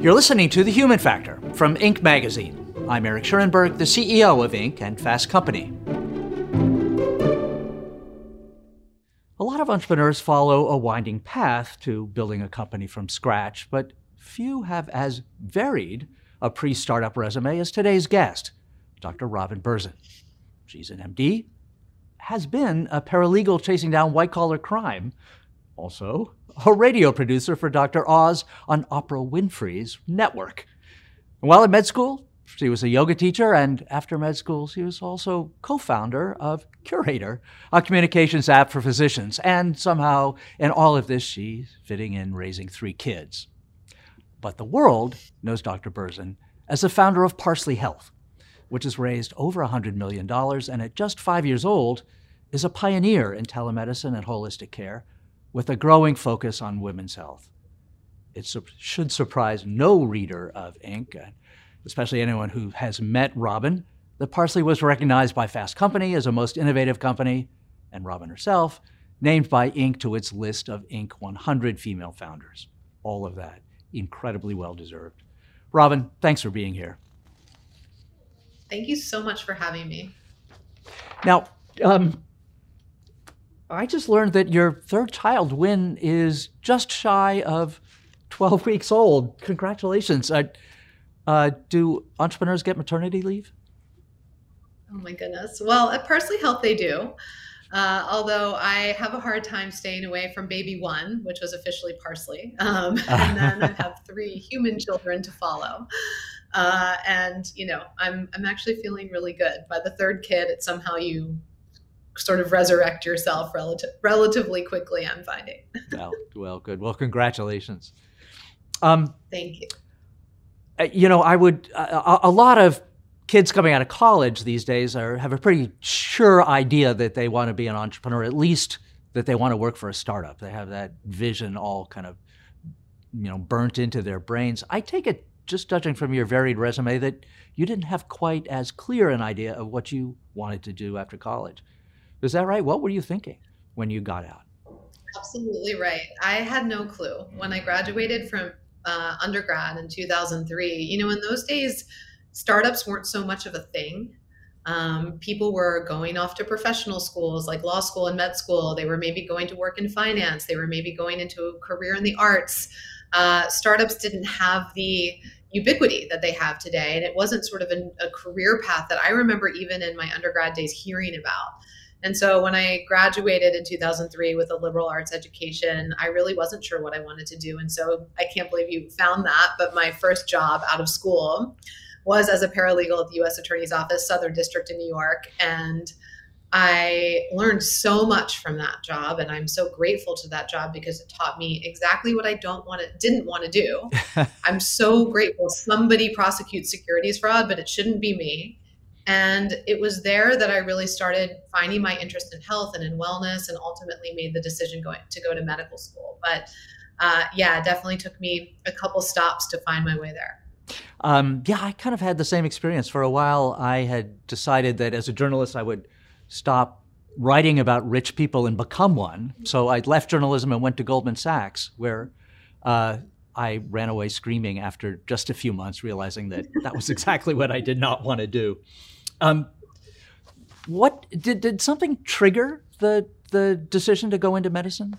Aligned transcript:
You're 0.00 0.14
listening 0.14 0.48
to 0.50 0.64
The 0.64 0.72
Human 0.72 0.98
Factor 0.98 1.38
from 1.52 1.76
Inc. 1.76 2.00
magazine. 2.00 2.74
I'm 2.88 3.04
Eric 3.04 3.22
Schurenberg, 3.22 3.76
the 3.76 3.84
CEO 3.84 4.42
of 4.42 4.52
Inc. 4.52 4.80
and 4.80 4.98
Fast 4.98 5.28
Company. 5.28 5.74
A 9.38 9.44
lot 9.44 9.60
of 9.60 9.68
entrepreneurs 9.68 10.18
follow 10.18 10.68
a 10.68 10.76
winding 10.78 11.20
path 11.20 11.76
to 11.82 12.06
building 12.06 12.40
a 12.40 12.48
company 12.48 12.86
from 12.86 13.10
scratch, 13.10 13.68
but 13.70 13.92
few 14.16 14.62
have 14.62 14.88
as 14.88 15.20
varied 15.38 16.08
a 16.40 16.48
pre 16.48 16.72
startup 16.72 17.18
resume 17.18 17.58
as 17.58 17.70
today's 17.70 18.06
guest, 18.06 18.52
Dr. 19.02 19.28
Robin 19.28 19.60
Berzin. 19.60 19.92
She's 20.64 20.88
an 20.88 21.14
MD, 21.14 21.44
has 22.16 22.46
been 22.46 22.88
a 22.90 23.02
paralegal 23.02 23.60
chasing 23.60 23.90
down 23.90 24.14
white 24.14 24.32
collar 24.32 24.56
crime, 24.56 25.12
also 25.76 26.32
a 26.66 26.72
radio 26.72 27.12
producer 27.12 27.56
for 27.56 27.70
Dr. 27.70 28.08
Oz 28.08 28.44
on 28.68 28.84
Oprah 28.84 29.28
Winfrey's 29.28 29.98
network. 30.06 30.66
while 31.40 31.64
at 31.64 31.70
med 31.70 31.86
school, 31.86 32.26
she 32.44 32.68
was 32.68 32.82
a 32.82 32.88
yoga 32.88 33.14
teacher, 33.14 33.54
and 33.54 33.86
after 33.88 34.18
med 34.18 34.36
school, 34.36 34.66
she 34.66 34.82
was 34.82 35.00
also 35.00 35.52
co 35.62 35.78
founder 35.78 36.34
of 36.34 36.66
Curator, 36.84 37.40
a 37.72 37.80
communications 37.80 38.48
app 38.48 38.70
for 38.70 38.80
physicians. 38.80 39.38
And 39.38 39.78
somehow, 39.78 40.34
in 40.58 40.70
all 40.70 40.96
of 40.96 41.06
this, 41.06 41.22
she's 41.22 41.76
fitting 41.84 42.12
in 42.12 42.34
raising 42.34 42.68
three 42.68 42.92
kids. 42.92 43.46
But 44.40 44.58
the 44.58 44.64
world 44.64 45.16
knows 45.42 45.62
Dr. 45.62 45.90
Berzin 45.90 46.36
as 46.68 46.80
the 46.80 46.88
founder 46.88 47.24
of 47.24 47.38
Parsley 47.38 47.76
Health, 47.76 48.10
which 48.68 48.84
has 48.84 48.98
raised 48.98 49.32
over 49.36 49.64
$100 49.64 49.94
million 49.94 50.30
and 50.30 50.82
at 50.82 50.94
just 50.94 51.20
five 51.20 51.46
years 51.46 51.64
old 51.64 52.02
is 52.50 52.64
a 52.64 52.70
pioneer 52.70 53.32
in 53.32 53.44
telemedicine 53.44 54.16
and 54.16 54.26
holistic 54.26 54.70
care 54.70 55.04
with 55.52 55.70
a 55.70 55.76
growing 55.76 56.14
focus 56.14 56.62
on 56.62 56.80
women's 56.80 57.14
health. 57.14 57.48
It 58.34 58.46
su- 58.46 58.64
should 58.78 59.10
surprise 59.10 59.66
no 59.66 60.04
reader 60.04 60.52
of 60.54 60.76
Inc., 60.84 61.16
especially 61.84 62.20
anyone 62.20 62.50
who 62.50 62.70
has 62.70 63.00
met 63.00 63.32
Robin, 63.34 63.84
that 64.18 64.28
Parsley 64.28 64.62
was 64.62 64.82
recognized 64.82 65.34
by 65.34 65.46
Fast 65.46 65.76
Company 65.76 66.14
as 66.14 66.26
a 66.26 66.32
most 66.32 66.56
innovative 66.56 66.98
company, 66.98 67.48
and 67.90 68.04
Robin 68.04 68.28
herself 68.28 68.80
named 69.20 69.48
by 69.48 69.70
Inc. 69.70 70.00
to 70.00 70.14
its 70.14 70.32
list 70.32 70.68
of 70.68 70.86
Inc. 70.88 71.12
100 71.18 71.78
female 71.78 72.12
founders. 72.12 72.68
All 73.02 73.26
of 73.26 73.34
that 73.36 73.60
incredibly 73.92 74.54
well 74.54 74.74
deserved. 74.74 75.22
Robin, 75.72 76.10
thanks 76.20 76.42
for 76.42 76.50
being 76.50 76.74
here. 76.74 76.98
Thank 78.68 78.88
you 78.88 78.96
so 78.96 79.22
much 79.22 79.44
for 79.44 79.54
having 79.54 79.88
me. 79.88 80.14
Now, 81.24 81.44
um, 81.82 82.22
I 83.70 83.86
just 83.86 84.08
learned 84.08 84.32
that 84.32 84.52
your 84.52 84.82
third 84.86 85.12
child, 85.12 85.52
Win, 85.52 85.96
is 86.00 86.48
just 86.60 86.90
shy 86.90 87.42
of 87.42 87.80
12 88.30 88.66
weeks 88.66 88.90
old. 88.90 89.40
Congratulations. 89.40 90.30
Uh, 90.30 90.44
uh, 91.26 91.50
do 91.68 92.04
entrepreneurs 92.18 92.62
get 92.62 92.76
maternity 92.76 93.22
leave? 93.22 93.52
Oh 94.92 94.98
my 94.98 95.12
goodness. 95.12 95.62
Well, 95.64 95.90
at 95.90 96.06
Parsley 96.06 96.38
Health, 96.38 96.62
they 96.62 96.74
do. 96.74 97.12
Uh, 97.72 98.04
although 98.10 98.54
I 98.56 98.92
have 98.98 99.14
a 99.14 99.20
hard 99.20 99.44
time 99.44 99.70
staying 99.70 100.04
away 100.04 100.32
from 100.34 100.48
baby 100.48 100.80
one, 100.80 101.20
which 101.22 101.38
was 101.40 101.52
officially 101.52 101.94
Parsley. 102.02 102.56
Um, 102.58 102.98
and 103.08 103.36
then 103.36 103.62
I 103.62 103.82
have 103.82 104.00
three 104.04 104.34
human 104.34 104.78
children 104.78 105.22
to 105.22 105.30
follow. 105.30 105.86
Uh, 106.52 106.96
and 107.06 107.52
you 107.54 107.66
know, 107.66 107.84
I'm 107.98 108.28
I'm 108.34 108.44
actually 108.44 108.76
feeling 108.82 109.08
really 109.10 109.32
good. 109.32 109.64
By 109.68 109.78
the 109.84 109.90
third 109.90 110.24
kid, 110.24 110.48
it's 110.50 110.66
somehow 110.66 110.96
you 110.96 111.38
sort 112.20 112.40
of 112.40 112.52
resurrect 112.52 113.04
yourself 113.06 113.54
relative, 113.54 113.90
relatively 114.02 114.62
quickly, 114.62 115.06
I'm 115.06 115.24
finding. 115.24 115.60
well, 115.92 116.12
well, 116.36 116.60
good. 116.60 116.80
Well, 116.80 116.94
congratulations. 116.94 117.92
Um, 118.82 119.14
Thank 119.30 119.60
you. 119.60 119.68
Uh, 120.78 120.88
you 120.92 121.08
know, 121.08 121.22
I 121.22 121.36
would, 121.36 121.70
uh, 121.74 122.18
a, 122.22 122.28
a 122.28 122.30
lot 122.30 122.58
of 122.58 122.80
kids 123.26 123.52
coming 123.52 123.72
out 123.72 123.82
of 123.82 123.88
college 123.88 124.44
these 124.44 124.64
days 124.64 124.96
are, 124.96 125.16
have 125.16 125.32
a 125.32 125.38
pretty 125.38 125.70
sure 125.80 126.44
idea 126.44 126.94
that 126.94 127.14
they 127.14 127.28
want 127.28 127.48
to 127.48 127.54
be 127.54 127.66
an 127.66 127.76
entrepreneur, 127.76 128.24
at 128.24 128.32
least 128.32 128.78
that 129.12 129.26
they 129.26 129.34
want 129.34 129.52
to 129.52 129.56
work 129.56 129.76
for 129.76 129.88
a 129.88 129.94
startup. 129.94 130.40
They 130.40 130.50
have 130.50 130.70
that 130.70 130.94
vision 131.04 131.56
all 131.56 131.86
kind 131.86 132.06
of, 132.06 132.16
you 133.12 133.28
know, 133.28 133.38
burnt 133.38 133.78
into 133.78 134.02
their 134.02 134.20
brains. 134.20 134.64
I 134.70 134.80
take 134.80 135.06
it, 135.06 135.26
just 135.46 135.68
judging 135.68 135.94
from 135.94 136.14
your 136.14 136.26
varied 136.26 136.58
resume, 136.58 136.98
that 136.98 137.26
you 137.54 137.66
didn't 137.66 137.84
have 137.84 138.08
quite 138.08 138.46
as 138.46 138.70
clear 138.70 139.10
an 139.10 139.20
idea 139.20 139.52
of 139.52 139.68
what 139.68 139.92
you 139.92 140.16
wanted 140.34 140.62
to 140.64 140.72
do 140.72 140.96
after 140.96 141.16
college. 141.16 141.62
Is 142.22 142.32
that 142.32 142.46
right? 142.46 142.64
What 142.64 142.82
were 142.82 142.88
you 142.88 143.00
thinking 143.00 143.38
when 143.74 143.90
you 143.90 144.00
got 144.00 144.24
out? 144.24 144.42
Absolutely 145.16 145.74
right. 145.74 146.06
I 146.22 146.34
had 146.36 146.66
no 146.66 146.84
clue. 146.84 147.24
When 147.36 147.52
I 147.52 147.60
graduated 147.60 148.28
from 148.28 148.52
uh, 148.84 149.16
undergrad 149.22 149.76
in 149.78 149.88
2003, 149.88 150.74
you 150.74 150.98
know, 150.98 151.10
in 151.10 151.20
those 151.20 151.44
days, 151.44 151.86
startups 152.32 152.86
weren't 152.86 153.06
so 153.06 153.24
much 153.24 153.46
of 153.46 153.54
a 153.54 153.60
thing. 153.60 154.14
Um, 154.66 155.18
people 155.20 155.52
were 155.52 155.86
going 155.88 156.18
off 156.18 156.34
to 156.36 156.44
professional 156.44 157.00
schools 157.00 157.46
like 157.46 157.62
law 157.64 157.80
school 157.80 158.08
and 158.08 158.16
med 158.16 158.36
school. 158.36 158.74
They 158.74 158.84
were 158.84 158.98
maybe 158.98 159.26
going 159.26 159.46
to 159.48 159.56
work 159.56 159.78
in 159.78 159.88
finance. 159.88 160.44
They 160.44 160.56
were 160.56 160.66
maybe 160.66 160.92
going 160.92 161.18
into 161.18 161.42
a 161.44 161.58
career 161.58 161.94
in 161.94 162.02
the 162.02 162.14
arts. 162.16 162.68
Uh, 163.12 163.48
startups 163.48 163.96
didn't 163.96 164.24
have 164.24 164.72
the 164.74 165.18
ubiquity 165.52 166.06
that 166.10 166.22
they 166.22 166.32
have 166.32 166.58
today. 166.58 166.96
And 166.96 167.04
it 167.04 167.16
wasn't 167.16 167.46
sort 167.46 167.62
of 167.62 167.70
a, 167.70 167.90
a 168.04 168.10
career 168.10 168.60
path 168.64 168.86
that 168.88 169.00
I 169.02 169.10
remember 169.10 169.48
even 169.48 169.82
in 169.82 169.96
my 169.96 170.10
undergrad 170.14 170.54
days 170.54 170.72
hearing 170.72 171.16
about. 171.16 171.48
And 172.02 172.16
so 172.16 172.42
when 172.42 172.54
I 172.54 172.84
graduated 172.88 173.54
in 173.54 173.64
2003 173.64 174.34
with 174.34 174.50
a 174.50 174.56
liberal 174.56 174.88
arts 174.88 175.12
education, 175.12 175.94
I 175.98 176.06
really 176.06 176.34
wasn't 176.34 176.64
sure 176.64 176.82
what 176.82 176.96
I 176.96 177.00
wanted 177.00 177.26
to 177.28 177.36
do. 177.36 177.58
And 177.58 177.70
so 177.70 178.06
I 178.18 178.24
can't 178.34 178.48
believe 178.50 178.70
you 178.70 178.88
found 178.90 179.26
that. 179.26 179.50
But 179.58 179.74
my 179.74 179.90
first 179.90 180.28
job 180.28 180.62
out 180.70 180.80
of 180.80 180.88
school 180.88 181.56
was 182.04 182.28
as 182.28 182.42
a 182.42 182.48
paralegal 182.48 183.04
at 183.04 183.08
the 183.10 183.16
U.S. 183.16 183.38
Attorney's 183.38 183.72
Office, 183.72 184.06
Southern 184.08 184.32
District 184.32 184.70
in 184.70 184.78
New 184.78 184.88
York. 184.88 185.30
And 185.38 185.92
I 186.52 187.28
learned 187.32 187.62
so 187.62 188.04
much 188.04 188.38
from 188.38 188.56
that 188.58 188.82
job, 188.82 189.20
and 189.20 189.30
I'm 189.30 189.46
so 189.46 189.70
grateful 189.70 190.16
to 190.16 190.28
that 190.28 190.48
job 190.48 190.72
because 190.72 191.00
it 191.00 191.12
taught 191.16 191.38
me 191.38 191.62
exactly 191.64 192.14
what 192.14 192.26
I 192.26 192.34
don't 192.34 192.66
want 192.66 192.80
to, 192.80 192.88
didn't 192.98 193.24
want 193.24 193.44
to 193.44 193.50
do. 193.50 193.88
I'm 194.44 194.58
so 194.58 195.06
grateful 195.06 195.48
somebody 195.48 196.12
prosecutes 196.12 196.70
securities 196.70 197.18
fraud, 197.18 197.48
but 197.48 197.60
it 197.60 197.68
shouldn't 197.68 198.00
be 198.00 198.16
me. 198.16 198.58
And 199.06 199.54
it 199.66 199.80
was 199.80 200.02
there 200.02 200.36
that 200.36 200.50
I 200.50 200.58
really 200.58 200.86
started 200.86 201.36
finding 201.50 201.82
my 201.82 201.98
interest 201.98 202.34
in 202.34 202.40
health 202.42 202.74
and 202.74 202.84
in 202.84 202.98
wellness, 202.98 203.48
and 203.48 203.58
ultimately 203.58 204.12
made 204.14 204.34
the 204.34 204.40
decision 204.40 204.82
going 204.82 205.00
to 205.08 205.20
go 205.22 205.34
to 205.34 205.42
medical 205.42 205.78
school. 205.78 206.18
But 206.22 206.50
uh, 207.00 207.24
yeah, 207.34 207.58
it 207.58 207.64
definitely 207.64 207.96
took 207.96 208.20
me 208.20 208.56
a 208.66 208.72
couple 208.72 209.00
stops 209.00 209.48
to 209.48 209.58
find 209.66 209.84
my 209.84 209.98
way 209.98 210.12
there. 210.12 210.44
Um, 211.00 211.42
yeah, 211.46 211.58
I 211.60 211.72
kind 211.72 211.94
of 211.94 212.00
had 212.00 212.18
the 212.18 212.24
same 212.24 212.44
experience. 212.44 212.88
For 212.88 213.02
a 213.02 213.10
while, 213.10 213.56
I 213.58 213.78
had 213.78 214.26
decided 214.26 214.78
that 214.78 214.94
as 214.94 215.08
a 215.08 215.12
journalist, 215.12 215.56
I 215.56 215.62
would 215.62 215.88
stop 216.28 216.84
writing 217.16 217.58
about 217.58 217.88
rich 217.88 218.14
people 218.16 218.46
and 218.46 218.56
become 218.56 218.94
one. 218.94 219.34
So 219.44 219.68
I 219.68 219.80
left 219.80 220.10
journalism 220.10 220.52
and 220.52 220.62
went 220.62 220.76
to 220.76 220.84
Goldman 220.84 221.16
Sachs, 221.16 221.70
where 221.76 222.12
uh, 222.62 222.98
I 223.40 223.62
ran 223.70 223.88
away 223.88 224.10
screaming 224.10 224.58
after 224.58 225.00
just 225.06 225.30
a 225.30 225.34
few 225.34 225.54
months, 225.54 225.82
realizing 225.82 226.28
that 226.28 226.46
that 226.62 226.76
was 226.76 226.90
exactly 226.90 227.32
what 227.32 227.50
I 227.50 227.60
did 227.60 227.80
not 227.80 228.04
want 228.04 228.20
to 228.20 228.26
do. 228.26 228.58
Um, 229.22 229.46
what 230.66 231.06
did 231.10 231.40
did 231.40 231.62
something 231.62 231.96
trigger 232.04 232.62
the 232.80 233.08
the 233.32 233.56
decision 233.56 234.10
to 234.10 234.18
go 234.18 234.36
into 234.36 234.50
medicine? 234.50 234.94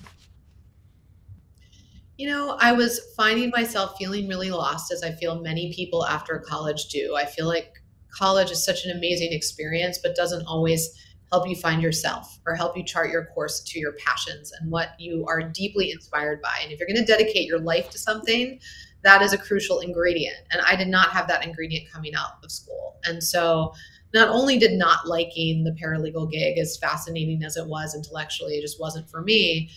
You 2.18 2.30
know, 2.30 2.58
I 2.60 2.72
was 2.72 3.00
finding 3.16 3.52
myself 3.52 3.96
feeling 4.00 4.28
really 4.28 4.50
lost, 4.50 4.92
as 4.92 5.04
I 5.04 5.12
feel 5.12 5.40
many 5.40 5.72
people 5.72 6.04
after 6.08 6.40
college 6.40 6.88
do. 6.88 7.16
I 7.16 7.28
feel 7.28 7.48
like 7.48 7.72
college 8.10 8.50
is 8.50 8.66
such 8.66 8.86
an 8.86 8.98
amazing 8.98 9.34
experience, 9.34 10.00
but 10.02 10.16
doesn't 10.16 10.48
always 10.48 10.90
help 11.32 11.48
you 11.48 11.56
find 11.56 11.82
yourself 11.82 12.40
or 12.46 12.56
help 12.56 12.76
you 12.76 12.84
chart 12.84 13.10
your 13.10 13.26
course 13.26 13.62
to 13.62 13.80
your 13.80 13.94
passions 13.94 14.52
and 14.60 14.70
what 14.70 14.90
you 15.00 15.26
are 15.28 15.42
deeply 15.42 15.92
inspired 15.92 16.42
by. 16.42 16.60
And 16.62 16.72
if 16.72 16.80
you're 16.80 16.88
going 16.88 16.98
to 16.98 17.06
dedicate 17.06 17.48
your 17.48 17.60
life 17.60 17.90
to 17.92 17.98
something, 17.98 18.60
that 19.04 19.22
is 19.22 19.34
a 19.34 19.38
crucial 19.38 19.80
ingredient. 19.80 20.36
And 20.52 20.62
I 20.62 20.76
did 20.76 20.90
not 20.90 21.10
have 21.10 21.28
that 21.30 21.46
ingredient 21.46 21.90
coming 21.92 22.14
out 22.16 22.44
of 22.44 22.52
school. 22.52 22.98
And 23.06 23.24
so 23.24 23.74
not 24.14 24.30
only 24.30 24.58
did 24.60 24.74
not 24.74 25.08
liking 25.08 25.64
the 25.64 25.72
paralegal 25.72 26.30
gig, 26.32 26.58
as 26.58 26.78
fascinating 26.78 27.44
as 27.44 27.56
it 27.56 27.66
was 27.66 27.96
intellectually, 27.96 28.56
it 28.56 28.62
just 28.62 28.80
wasn't 28.80 29.10
for 29.10 29.22
me, 29.22 29.70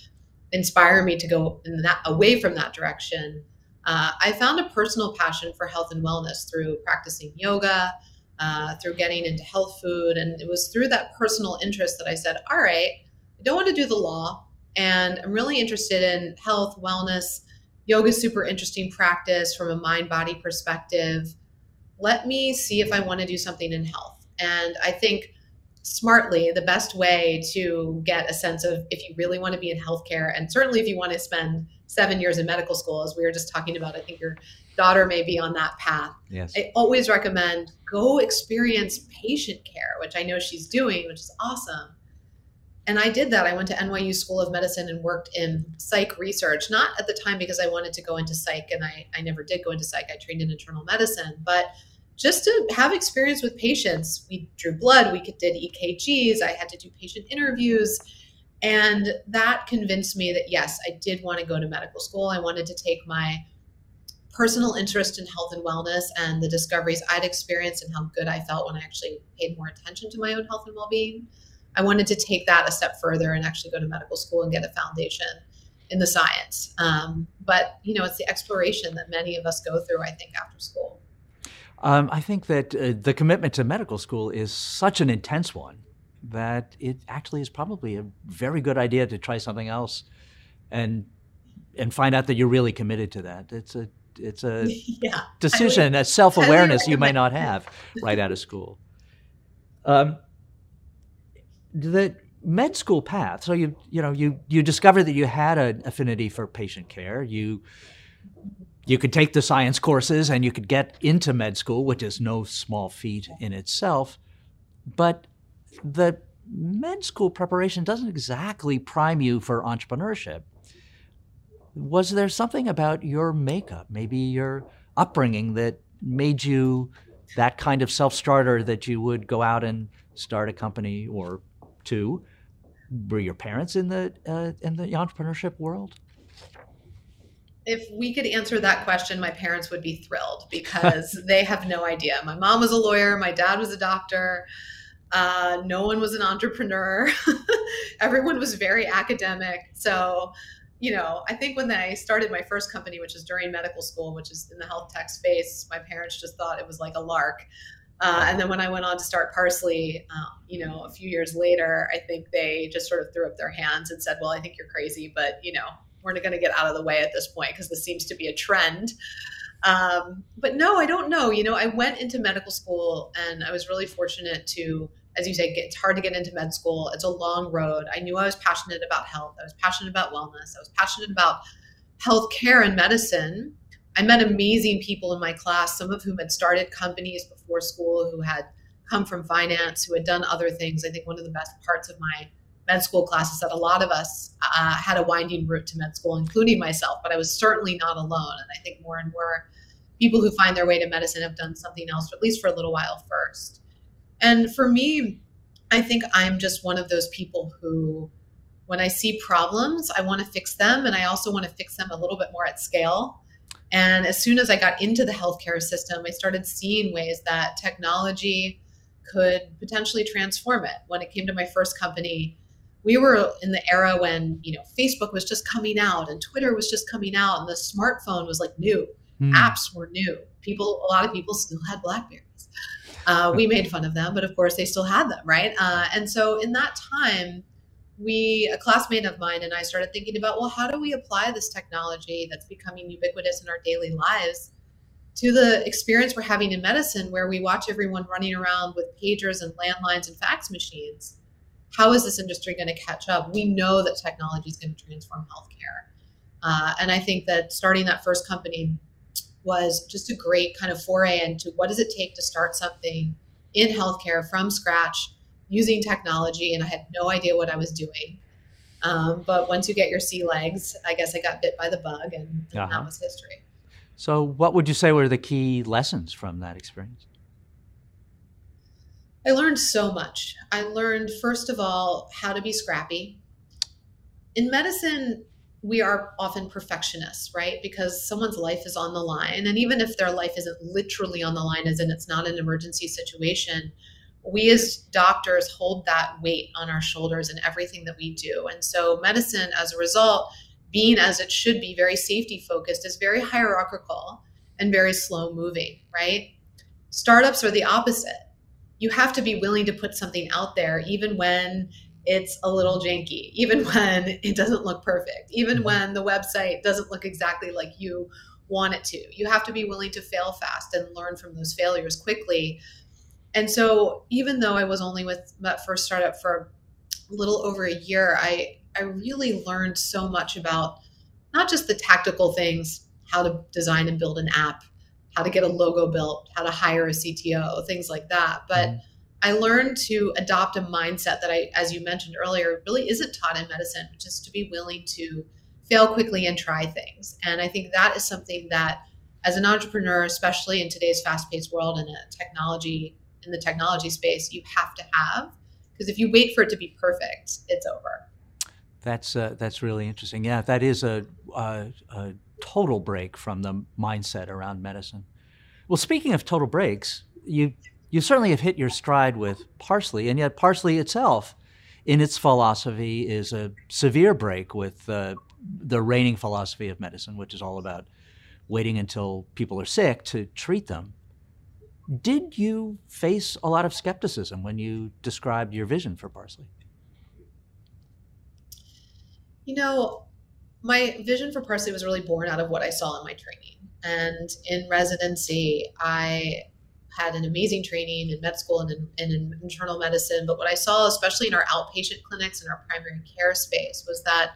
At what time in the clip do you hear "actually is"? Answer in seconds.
87.07-87.51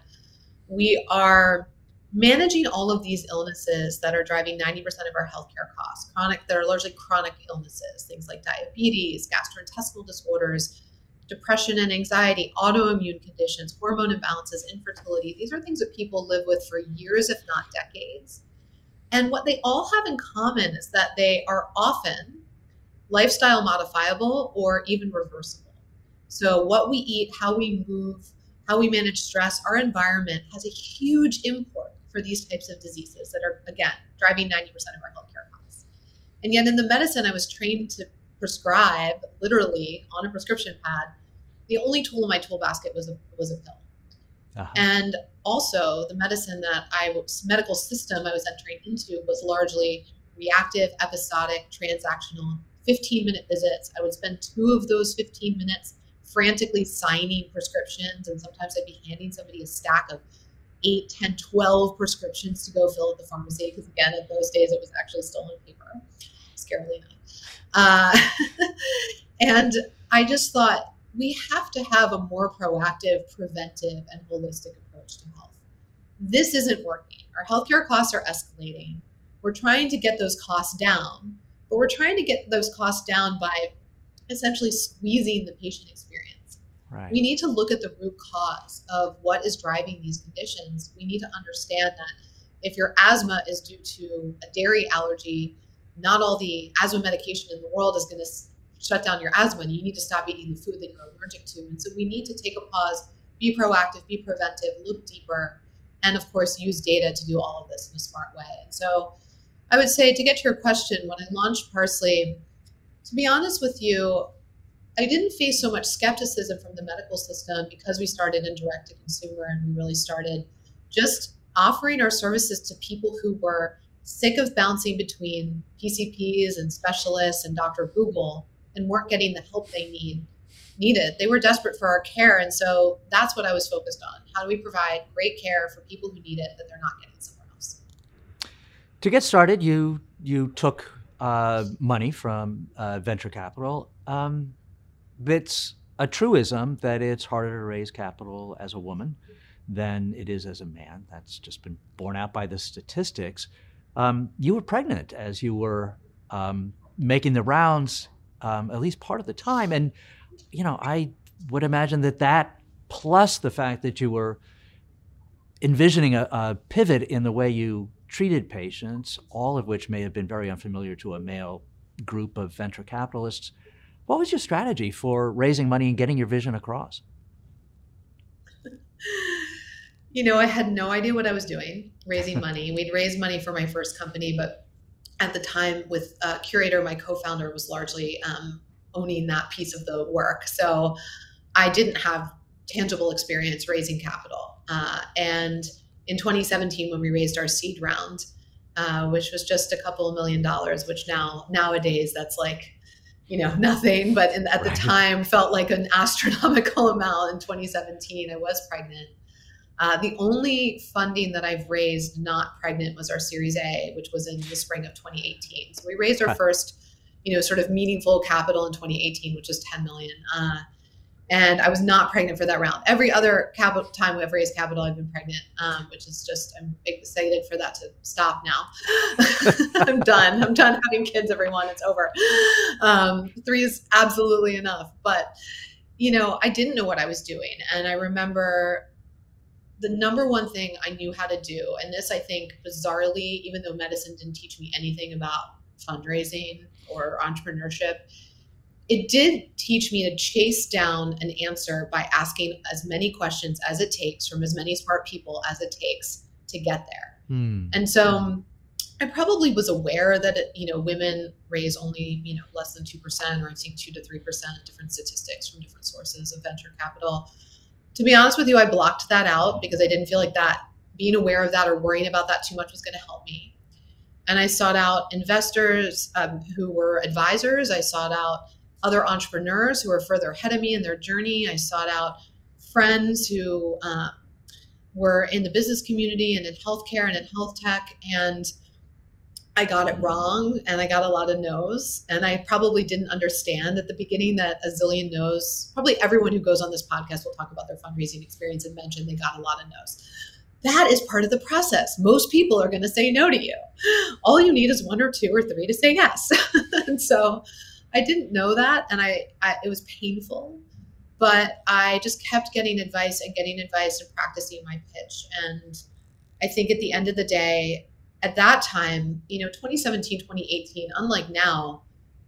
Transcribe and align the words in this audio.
we 0.69 1.05
are 1.11 1.69
managing 2.12 2.67
all 2.67 2.91
of 2.91 3.03
these 3.03 3.27
illnesses 3.31 4.00
that 4.00 4.15
are 4.15 4.25
driving 4.25 4.59
90% 4.59 4.79
of 4.87 5.15
our 5.15 5.27
healthcare 5.27 5.69
costs 5.77 6.11
chronic 6.12 6.41
that 6.49 6.57
are 6.57 6.65
largely 6.65 6.91
chronic 6.97 7.35
illnesses 7.50 8.07
things 8.09 8.27
like 8.29 8.43
diabetes 8.43 9.29
gastrointestinal 9.29 10.07
disorders 10.07 10.81
depression 11.29 11.79
and 11.79 11.93
anxiety, 11.93 12.53
autoimmune 12.57 13.23
conditions, 13.23 13.77
hormone 13.79 14.11
imbalances, 14.11 14.62
infertility. 14.73 15.37
These 15.38 15.53
are 15.53 15.61
things 15.61 15.79
that 15.79 15.95
people 15.95 16.27
live 16.27 16.45
with 16.47 16.67
for 16.69 16.81
years, 16.95 17.31
if 17.31 17.38
not 17.47 17.67
decades. 17.73 18.43
And 19.12 19.31
what 19.31 19.45
they 19.45 19.61
all 19.62 19.91
have 19.95 20.07
in 20.07 20.17
common 20.17 20.71
is 20.75 20.91
that 20.91 21.11
they 21.17 21.45
are 21.47 21.69
often 21.77 22.38
lifestyle 23.11 23.62
modifiable 23.62 24.53
or 24.55 24.83
even 24.87 25.11
reversible. 25.11 25.73
So, 26.29 26.65
what 26.65 26.91
we 26.91 26.99
eat, 26.99 27.31
how 27.38 27.57
we 27.57 27.85
move, 27.88 28.27
how 28.69 28.79
we 28.79 28.88
manage 28.91 29.21
stress, 29.21 29.62
our 29.67 29.77
environment 29.77 30.43
has 30.53 30.67
a 30.67 30.69
huge 30.69 31.41
import 31.45 31.93
for 32.11 32.21
these 32.21 32.45
types 32.45 32.71
of 32.71 32.81
diseases 32.81 33.31
that 33.33 33.41
are, 33.45 33.62
again, 33.67 33.93
driving 34.19 34.49
90% 34.49 34.53
of 34.57 35.03
our 35.03 35.11
healthcare 35.17 35.50
costs. 35.53 35.87
And 36.45 36.53
yet, 36.53 36.67
in 36.67 36.77
the 36.77 36.87
medicine 36.87 37.25
I 37.27 37.33
was 37.33 37.50
trained 37.50 37.91
to 37.91 38.07
prescribe 38.38 39.17
literally 39.41 40.07
on 40.12 40.27
a 40.27 40.31
prescription 40.31 40.75
pad, 40.85 41.15
the 41.69 41.79
only 41.79 42.03
tool 42.03 42.23
in 42.23 42.29
my 42.29 42.38
tool 42.38 42.59
basket 42.59 42.93
was 42.95 43.09
a, 43.09 43.19
was 43.38 43.50
a 43.50 43.57
pill. 43.57 43.75
Uh-huh. 44.57 44.73
And 44.77 45.17
also, 45.45 46.07
the 46.09 46.15
medicine 46.15 46.61
that 46.61 46.85
I 46.93 47.11
was, 47.11 47.45
medical 47.47 47.75
system 47.75 48.27
I 48.27 48.33
was 48.33 48.45
entering 48.50 48.81
into 48.85 49.23
was 49.27 49.43
largely 49.45 50.05
reactive, 50.37 50.91
episodic, 51.00 51.67
transactional, 51.71 52.59
15 52.88 53.26
minute 53.26 53.47
visits. 53.50 53.92
I 53.99 54.02
would 54.02 54.14
spend 54.14 54.40
two 54.40 54.73
of 54.73 54.88
those 54.88 55.14
15 55.14 55.59
minutes 55.59 55.95
frantically 56.25 56.85
signing 56.85 57.50
prescriptions, 57.52 58.28
and 58.28 58.40
sometimes 58.40 58.76
I'd 58.76 58.87
be 58.87 59.00
handing 59.07 59.30
somebody 59.30 59.62
a 59.62 59.66
stack 59.66 60.09
of 60.11 60.21
8, 60.85 61.09
10, 61.09 61.37
12 61.37 61.99
prescriptions 61.99 62.64
to 62.66 62.73
go 62.73 62.88
fill 62.88 63.12
at 63.12 63.18
the 63.18 63.25
pharmacy. 63.25 63.73
Because 63.75 63.88
again, 63.88 64.14
in 64.14 64.26
those 64.30 64.50
days, 64.50 64.73
it 64.73 64.80
was 64.80 64.90
actually 64.99 65.23
still 65.23 65.42
on 65.42 65.50
paper, 65.66 65.87
scarily 66.57 66.99
enough. 66.99 67.12
Uh, 67.75 68.18
and 69.40 69.73
I 70.11 70.25
just 70.25 70.52
thought 70.52 70.95
we 71.16 71.37
have 71.52 71.71
to 71.73 71.83
have 71.85 72.12
a 72.12 72.18
more 72.18 72.52
proactive, 72.52 73.30
preventive, 73.35 74.04
and 74.12 74.21
holistic 74.30 74.76
approach 74.88 75.18
to 75.18 75.25
health. 75.37 75.57
This 76.21 76.54
isn't 76.54 76.85
working. 76.85 77.21
Our 77.37 77.45
healthcare 77.45 77.87
costs 77.87 78.14
are 78.14 78.23
escalating. 78.23 79.00
We're 79.42 79.52
trying 79.52 79.88
to 79.90 79.97
get 79.97 80.18
those 80.18 80.40
costs 80.40 80.76
down, 80.76 81.38
but 81.69 81.77
we're 81.77 81.89
trying 81.89 82.17
to 82.17 82.23
get 82.23 82.51
those 82.51 82.75
costs 82.75 83.07
down 83.07 83.39
by 83.41 83.55
essentially 84.31 84.71
squeezing 84.71 85.47
the 85.47 85.53
patient 85.53 85.91
experience. 85.91 86.59
Right. 86.91 87.13
We 87.13 87.21
need 87.21 87.39
to 87.39 87.47
look 87.47 87.71
at 87.71 87.81
the 87.81 87.95
root 88.01 88.17
cause 88.19 88.85
of 88.89 89.17
what 89.23 89.45
is 89.45 89.57
driving 89.61 90.01
these 90.03 90.19
conditions. 90.19 90.93
We 90.97 91.05
need 91.05 91.19
to 91.21 91.31
understand 91.37 91.93
that 91.97 92.13
if 92.63 92.77
your 92.77 92.95
asthma 92.99 93.43
is 93.47 93.61
due 93.61 93.77
to 93.77 94.35
a 94.43 94.53
dairy 94.55 94.89
allergy, 94.91 95.57
not 95.99 96.23
all 96.23 96.39
the 96.39 96.73
asthma 96.83 97.01
medication 97.01 97.51
in 97.53 97.61
the 97.61 97.69
world 97.75 97.97
is 97.97 98.07
going 98.07 98.25
to 98.25 98.85
shut 98.85 99.05
down 99.05 99.21
your 99.21 99.33
asthma 99.37 99.63
and 99.63 99.73
you 99.73 99.83
need 99.83 99.95
to 99.95 100.01
stop 100.01 100.29
eating 100.29 100.55
the 100.55 100.61
food 100.61 100.81
that 100.81 100.93
you're 100.93 101.03
allergic 101.03 101.45
to. 101.45 101.61
And 101.61 101.81
so 101.81 101.91
we 101.97 102.05
need 102.05 102.25
to 102.27 102.35
take 102.35 102.57
a 102.57 102.61
pause, 102.61 103.09
be 103.39 103.57
proactive, 103.57 104.07
be 104.07 104.19
preventive, 104.19 104.71
look 104.85 105.05
deeper, 105.07 105.61
and 106.05 106.17
of 106.17 106.31
course 106.33 106.61
use 106.61 106.81
data 106.81 107.15
to 107.15 107.27
do 107.27 107.41
all 107.41 107.63
of 107.65 107.71
this 107.71 107.91
in 107.91 107.97
a 107.97 108.01
smart 108.01 108.29
way. 108.37 108.45
And 108.65 108.73
so 108.73 109.15
I 109.71 109.77
would 109.77 109.89
say 109.89 110.15
to 110.15 110.23
get 110.23 110.39
to 110.39 110.43
your 110.45 110.57
question, 110.57 111.07
when 111.07 111.19
I 111.21 111.27
launched 111.31 111.73
Parsley, 111.73 112.37
to 113.05 113.15
be 113.15 113.27
honest 113.27 113.61
with 113.61 113.81
you, 113.81 114.27
I 114.99 115.07
didn't 115.07 115.33
face 115.33 115.61
so 115.61 115.71
much 115.71 115.87
skepticism 115.87 116.59
from 116.59 116.75
the 116.75 116.83
medical 116.83 117.17
system 117.17 117.67
because 117.71 117.99
we 117.99 118.07
started 118.07 118.47
in 118.47 118.55
direct 118.55 118.89
to 118.89 118.95
consumer 118.95 119.47
and 119.49 119.69
we 119.69 119.77
really 119.77 119.95
started 119.95 120.45
just 120.91 121.35
offering 121.57 122.01
our 122.01 122.11
services 122.11 122.61
to 122.63 122.75
people 122.77 123.17
who 123.23 123.35
were 123.35 123.79
sick 124.03 124.39
of 124.39 124.55
bouncing 124.57 124.97
between 124.97 125.63
PCPs 125.83 126.57
and 126.57 126.73
specialists 126.73 127.45
and 127.45 127.55
Dr. 127.55 127.93
Google 127.95 128.47
and 128.75 128.89
weren't 128.89 129.11
getting 129.11 129.35
the 129.35 129.43
help 129.43 129.71
they 129.71 129.91
need 129.91 130.27
needed. 130.79 131.15
They 131.19 131.27
were 131.27 131.41
desperate 131.41 131.77
for 131.77 131.89
our 131.89 132.01
care. 132.01 132.39
And 132.39 132.55
so 132.55 132.99
that's 133.11 133.37
what 133.37 133.45
I 133.45 133.53
was 133.53 133.69
focused 133.69 134.03
on. 134.03 134.21
How 134.35 134.43
do 134.43 134.49
we 134.49 134.57
provide 134.57 135.01
great 135.13 135.41
care 135.43 135.69
for 135.75 135.81
people 135.83 136.09
who 136.09 136.21
need 136.21 136.39
it 136.39 136.51
that 136.57 136.69
they're 136.69 136.81
not 136.81 137.01
getting 137.01 137.19
else? 137.19 137.38
To 139.02 139.11
get 139.11 139.23
started, 139.23 139.62
you 139.62 140.00
you 140.23 140.49
took 140.49 140.90
uh, 141.21 141.64
money 141.78 142.11
from 142.11 142.69
uh, 142.76 142.99
venture 142.99 143.28
capital. 143.28 143.90
Um, 144.07 144.55
it's 145.25 145.75
a 146.00 146.07
truism 146.07 146.78
that 146.81 147.00
it's 147.00 147.25
harder 147.25 147.59
to 147.59 147.64
raise 147.64 147.90
capital 147.93 148.57
as 148.59 148.75
a 148.75 148.78
woman 148.78 149.17
than 149.69 150.14
it 150.17 150.28
is 150.28 150.47
as 150.47 150.61
a 150.61 150.64
man. 150.64 151.05
That's 151.11 151.38
just 151.38 151.62
been 151.62 151.78
borne 151.97 152.17
out 152.17 152.33
by 152.33 152.47
the 152.47 152.59
statistics. 152.59 153.49
Um, 153.95 154.31
you 154.38 154.55
were 154.55 154.62
pregnant 154.62 155.12
as 155.12 155.43
you 155.43 155.55
were 155.55 155.97
um, 156.31 156.73
making 156.97 157.35
the 157.35 157.43
rounds, 157.43 158.09
um, 158.43 158.71
at 158.71 158.81
least 158.81 158.99
part 158.99 159.21
of 159.21 159.26
the 159.26 159.33
time, 159.33 159.73
and 159.73 159.93
you 160.50 160.64
know 160.64 160.76
I 160.81 161.12
would 161.50 161.62
imagine 161.62 162.00
that 162.00 162.19
that 162.19 162.61
plus 162.88 163.38
the 163.38 163.50
fact 163.50 163.83
that 163.83 164.00
you 164.00 164.11
were 164.11 164.40
envisioning 165.62 166.17
a, 166.17 166.28
a 166.33 166.59
pivot 166.69 167.02
in 167.02 167.23
the 167.23 167.33
way 167.33 167.50
you 167.50 167.90
treated 168.09 168.49
patients, 168.49 169.19
all 169.31 169.59
of 169.59 169.67
which 169.67 169.88
may 169.88 170.03
have 170.03 170.12
been 170.12 170.27
very 170.27 170.50
unfamiliar 170.50 170.95
to 170.97 171.15
a 171.15 171.21
male 171.21 171.62
group 172.05 172.38
of 172.38 172.53
venture 172.53 172.83
capitalists. 172.83 173.53
What 174.07 174.19
was 174.19 174.33
your 174.33 174.38
strategy 174.38 174.91
for 174.91 175.31
raising 175.31 175.69
money 175.69 175.88
and 175.88 175.97
getting 175.97 176.19
your 176.19 176.27
vision 176.27 176.55
across? 176.55 177.03
You 180.11 180.25
know, 180.25 180.38
I 180.38 180.47
had 180.47 180.73
no 180.73 180.91
idea 180.91 181.12
what 181.15 181.27
I 181.27 181.33
was 181.33 181.45
doing, 181.45 181.93
raising 182.07 182.41
money. 182.41 182.73
We'd 182.75 182.91
raised 182.95 183.21
money 183.21 183.38
for 183.38 183.53
my 183.53 183.67
first 183.67 183.99
company, 183.99 184.35
but 184.37 184.67
at 185.21 185.35
the 185.35 185.38
time, 185.38 185.85
with 185.88 186.17
uh, 186.23 186.38
Curator, 186.38 186.83
my 186.83 186.95
co 186.95 187.15
founder 187.17 187.53
was 187.53 187.69
largely 187.69 188.21
um, 188.23 188.61
owning 188.95 189.27
that 189.27 189.50
piece 189.50 189.75
of 189.75 189.85
the 189.85 190.11
work. 190.11 190.49
So 190.49 190.97
I 191.55 191.69
didn't 191.69 191.97
have 191.97 192.33
tangible 192.69 193.11
experience 193.11 193.69
raising 193.69 194.00
capital. 194.00 194.57
Uh, 194.69 195.03
and 195.17 195.65
in 196.09 196.17
2017 196.17 196.91
when 196.91 197.00
we 197.00 197.11
raised 197.11 197.38
our 197.38 197.47
seed 197.47 197.81
round, 197.81 198.27
uh, 198.77 199.09
which 199.09 199.31
was 199.33 199.45
just 199.45 199.73
a 199.73 199.77
couple 199.83 200.09
of 200.09 200.15
million 200.15 200.43
dollars, 200.43 200.87
which 200.88 201.07
now 201.07 201.47
nowadays 201.50 202.12
that's 202.15 202.37
like 202.38 202.73
you 203.27 203.38
know 203.38 203.55
nothing, 203.59 204.15
but 204.15 204.35
in, 204.35 204.47
at 204.49 204.62
right. 204.62 204.65
the 204.65 204.71
time 204.71 205.23
felt 205.23 205.53
like 205.53 205.71
an 205.71 205.87
astronomical 205.95 206.88
amount. 206.88 207.35
In 207.35 207.38
2017, 207.38 208.31
I 208.33 208.37
was 208.37 208.67
pregnant. 208.69 209.09
Uh, 209.81 209.97
the 209.99 210.17
only 210.19 210.83
funding 210.93 211.31
that 211.31 211.45
I've 211.45 211.69
raised 211.71 212.21
not 212.21 212.59
pregnant 212.61 212.97
was 212.97 213.11
our 213.11 213.21
Series 213.21 213.57
A, 213.57 213.93
which 213.95 214.09
was 214.12 214.27
in 214.27 214.41
the 214.41 214.57
spring 214.57 214.85
of 214.85 214.95
2018. 214.95 215.75
So 215.75 215.85
we 215.87 215.95
raised 215.95 216.21
our 216.21 216.35
first, 216.35 216.83
you 217.23 217.33
know, 217.33 217.41
sort 217.41 217.61
of 217.61 217.71
meaningful 217.71 218.19
capital 218.27 218.67
in 218.67 218.73
2018, 218.73 219.37
which 219.37 219.49
is 219.49 219.65
10 219.73 219.85
million. 219.85 220.11
Uh, 220.35 220.59
and 221.30 221.61
I 221.61 221.68
was 221.68 221.80
not 221.80 222.11
pregnant 222.11 222.38
for 222.38 222.47
that 222.47 222.58
round. 222.61 222.82
Every 222.87 223.11
other 223.11 223.52
capital 223.54 223.90
time 223.90 224.16
we've 224.16 224.32
raised 224.32 224.54
capital, 224.56 224.82
I've 224.82 224.97
been 224.97 225.11
pregnant, 225.11 225.42
um, 225.58 225.87
which 225.90 226.06
is 226.06 226.25
just 226.26 226.54
I'm 226.61 226.75
excited 226.87 227.44
for 227.50 227.56
that 227.58 227.75
to 227.76 227.90
stop 228.02 228.42
now. 228.44 228.66
I'm 229.87 230.00
done. 230.00 230.42
I'm 230.42 230.54
done 230.54 230.80
having 230.85 231.04
kids. 231.04 231.30
Everyone, 231.30 231.68
it's 231.68 231.82
over. 231.82 232.11
Um, 232.80 233.30
three 233.44 233.62
is 233.62 233.82
absolutely 233.92 234.56
enough. 234.56 234.92
But 235.02 235.37
you 235.99 236.12
know, 236.12 236.38
I 236.42 236.49
didn't 236.49 236.75
know 236.75 236.85
what 236.85 236.99
I 236.99 237.06
was 237.06 237.23
doing, 237.23 237.58
and 237.75 237.87
I 237.87 237.92
remember 237.92 238.85
the 239.80 239.90
number 239.90 240.28
one 240.28 240.49
thing 240.49 240.76
I 240.85 240.90
knew 240.90 241.12
how 241.12 241.26
to 241.26 241.40
do, 241.40 241.76
and 241.82 241.92
this 241.92 242.11
I 242.11 242.18
think 242.18 242.52
bizarrely, 242.66 243.42
even 243.42 243.62
though 243.62 243.75
medicine 243.75 244.16
didn't 244.16 244.35
teach 244.35 244.58
me 244.58 244.73
anything 244.76 245.12
about 245.12 245.44
fundraising 245.88 246.64
or 246.88 247.18
entrepreneurship 247.23 247.99
it 248.88 249.09
did 249.09 249.45
teach 249.59 249.92
me 249.92 250.09
to 250.09 250.16
chase 250.16 250.66
down 250.66 251.14
an 251.21 251.33
answer 251.47 251.88
by 251.92 252.09
asking 252.12 252.61
as 252.73 252.87
many 252.87 253.12
questions 253.12 253.61
as 253.68 253.80
it 253.80 253.90
takes 253.90 254.26
from 254.26 254.42
as 254.42 254.54
many 254.54 254.75
smart 254.75 255.07
people 255.07 255.42
as 255.50 255.61
it 255.61 255.75
takes 255.78 256.25
to 256.49 256.59
get 256.59 256.87
there. 256.90 257.18
Hmm. 257.28 257.66
And 257.75 257.88
so 257.88 258.42
I 259.00 259.07
probably 259.07 259.52
was 259.52 259.68
aware 259.68 260.18
that 260.18 260.37
it, 260.38 260.50
you 260.54 260.66
know 260.73 260.80
women 260.80 261.33
raise 261.50 261.76
only 261.76 262.23
you 262.25 262.35
know 262.35 262.42
less 262.54 262.75
than 262.75 262.85
two 262.85 262.99
percent, 262.99 263.42
or 263.42 263.50
I 263.50 263.54
think 263.54 263.76
two 263.76 263.92
to 263.92 264.02
three 264.02 264.18
percent, 264.18 264.54
different 264.64 264.92
statistics 264.92 265.49
from 265.49 265.61
different 265.61 265.85
sources 265.85 266.33
of 266.33 266.42
venture 266.42 266.75
capital. 266.78 267.30
To 267.95 268.04
be 268.04 268.14
honest 268.14 268.38
with 268.38 268.49
you, 268.49 268.57
I 268.57 268.64
blocked 268.64 269.09
that 269.09 269.26
out 269.26 269.61
because 269.61 269.83
I 269.83 269.87
didn't 269.87 270.07
feel 270.07 270.18
like 270.18 270.35
that 270.35 270.61
being 270.97 271.14
aware 271.14 271.45
of 271.45 271.52
that 271.52 271.68
or 271.68 271.78
worrying 271.78 272.07
about 272.07 272.28
that 272.28 272.42
too 272.49 272.57
much 272.57 272.73
was 272.73 272.83
going 272.83 272.95
to 272.95 273.04
help 273.07 273.25
me. 273.25 273.54
And 274.26 274.38
I 274.38 274.47
sought 274.47 274.76
out 274.76 275.12
investors 275.12 276.11
um, 276.14 276.40
who 276.57 276.71
were 276.71 277.02
advisors. 277.04 277.71
I 277.71 277.80
sought 277.80 278.12
out 278.12 278.40
other 278.82 279.06
entrepreneurs 279.06 279.82
who 279.82 279.90
are 279.90 280.00
further 280.00 280.30
ahead 280.30 280.52
of 280.52 280.61
me 280.61 280.75
in 280.75 280.82
their 280.82 280.97
journey. 280.97 281.49
I 281.49 281.56
sought 281.56 281.88
out 281.88 282.16
friends 282.73 283.26
who 283.26 283.78
um, 283.82 284.11
were 284.94 285.28
in 285.32 285.42
the 285.42 285.50
business 285.50 285.82
community 285.82 286.37
and 286.37 286.47
in 286.47 286.54
healthcare 286.54 287.06
and 287.06 287.16
in 287.16 287.25
health 287.25 287.56
tech. 287.61 287.97
And 288.14 288.44
I 289.56 289.64
got 289.64 289.88
it 289.88 289.99
wrong 289.99 290.61
and 290.66 290.80
I 290.80 290.87
got 290.87 291.02
a 291.02 291.08
lot 291.08 291.30
of 291.30 291.40
no's. 291.40 292.04
And 292.08 292.25
I 292.25 292.44
probably 292.47 292.85
didn't 292.85 293.11
understand 293.11 293.78
at 293.78 293.88
the 293.88 293.94
beginning 293.94 294.37
that 294.37 294.61
a 294.64 294.68
zillion 294.68 295.11
no's, 295.11 295.73
probably 295.75 296.00
everyone 296.00 296.32
who 296.32 296.38
goes 296.38 296.61
on 296.61 296.70
this 296.70 296.87
podcast 296.87 297.25
will 297.25 297.32
talk 297.32 297.50
about 297.50 297.66
their 297.66 297.76
fundraising 297.78 298.23
experience 298.23 298.64
and 298.64 298.75
mention 298.76 299.06
they 299.06 299.16
got 299.16 299.37
a 299.37 299.40
lot 299.40 299.61
of 299.61 299.68
no's. 299.68 300.08
That 300.62 300.88
is 300.90 301.00
part 301.02 301.25
of 301.25 301.30
the 301.30 301.40
process. 301.40 301.99
Most 301.99 302.30
people 302.30 302.61
are 302.62 302.68
going 302.68 302.82
to 302.82 302.88
say 302.88 303.11
no 303.11 303.30
to 303.30 303.37
you. 303.37 303.56
All 304.25 304.40
you 304.40 304.52
need 304.52 304.70
is 304.70 304.85
one 304.85 305.00
or 305.00 305.11
two 305.11 305.30
or 305.32 305.42
three 305.42 305.66
to 305.66 305.75
say 305.75 305.92
yes. 305.94 306.30
and 306.87 307.00
so 307.00 307.44
I 307.99 308.05
didn't 308.05 308.33
know 308.33 308.55
that, 308.55 308.87
and 308.90 309.00
I, 309.00 309.26
I 309.43 309.57
it 309.64 309.69
was 309.69 309.81
painful, 309.83 310.61
but 311.19 311.62
I 311.67 311.99
just 312.02 312.25
kept 312.25 312.52
getting 312.52 312.78
advice 312.78 313.21
and 313.21 313.35
getting 313.35 313.59
advice 313.59 314.00
and 314.00 314.09
practicing 314.14 314.62
my 314.64 314.81
pitch. 314.95 315.26
And 315.45 315.76
I 316.43 316.47
think 316.47 316.71
at 316.71 316.78
the 316.78 316.93
end 316.93 317.09
of 317.09 317.17
the 317.17 317.25
day, 317.25 317.88
at 318.23 318.37
that 318.37 318.62
time, 318.62 319.23
you 319.28 319.45
know, 319.45 319.50
2017, 319.50 320.21
2018, 320.21 320.90
unlike 320.97 321.28
now, 321.31 321.83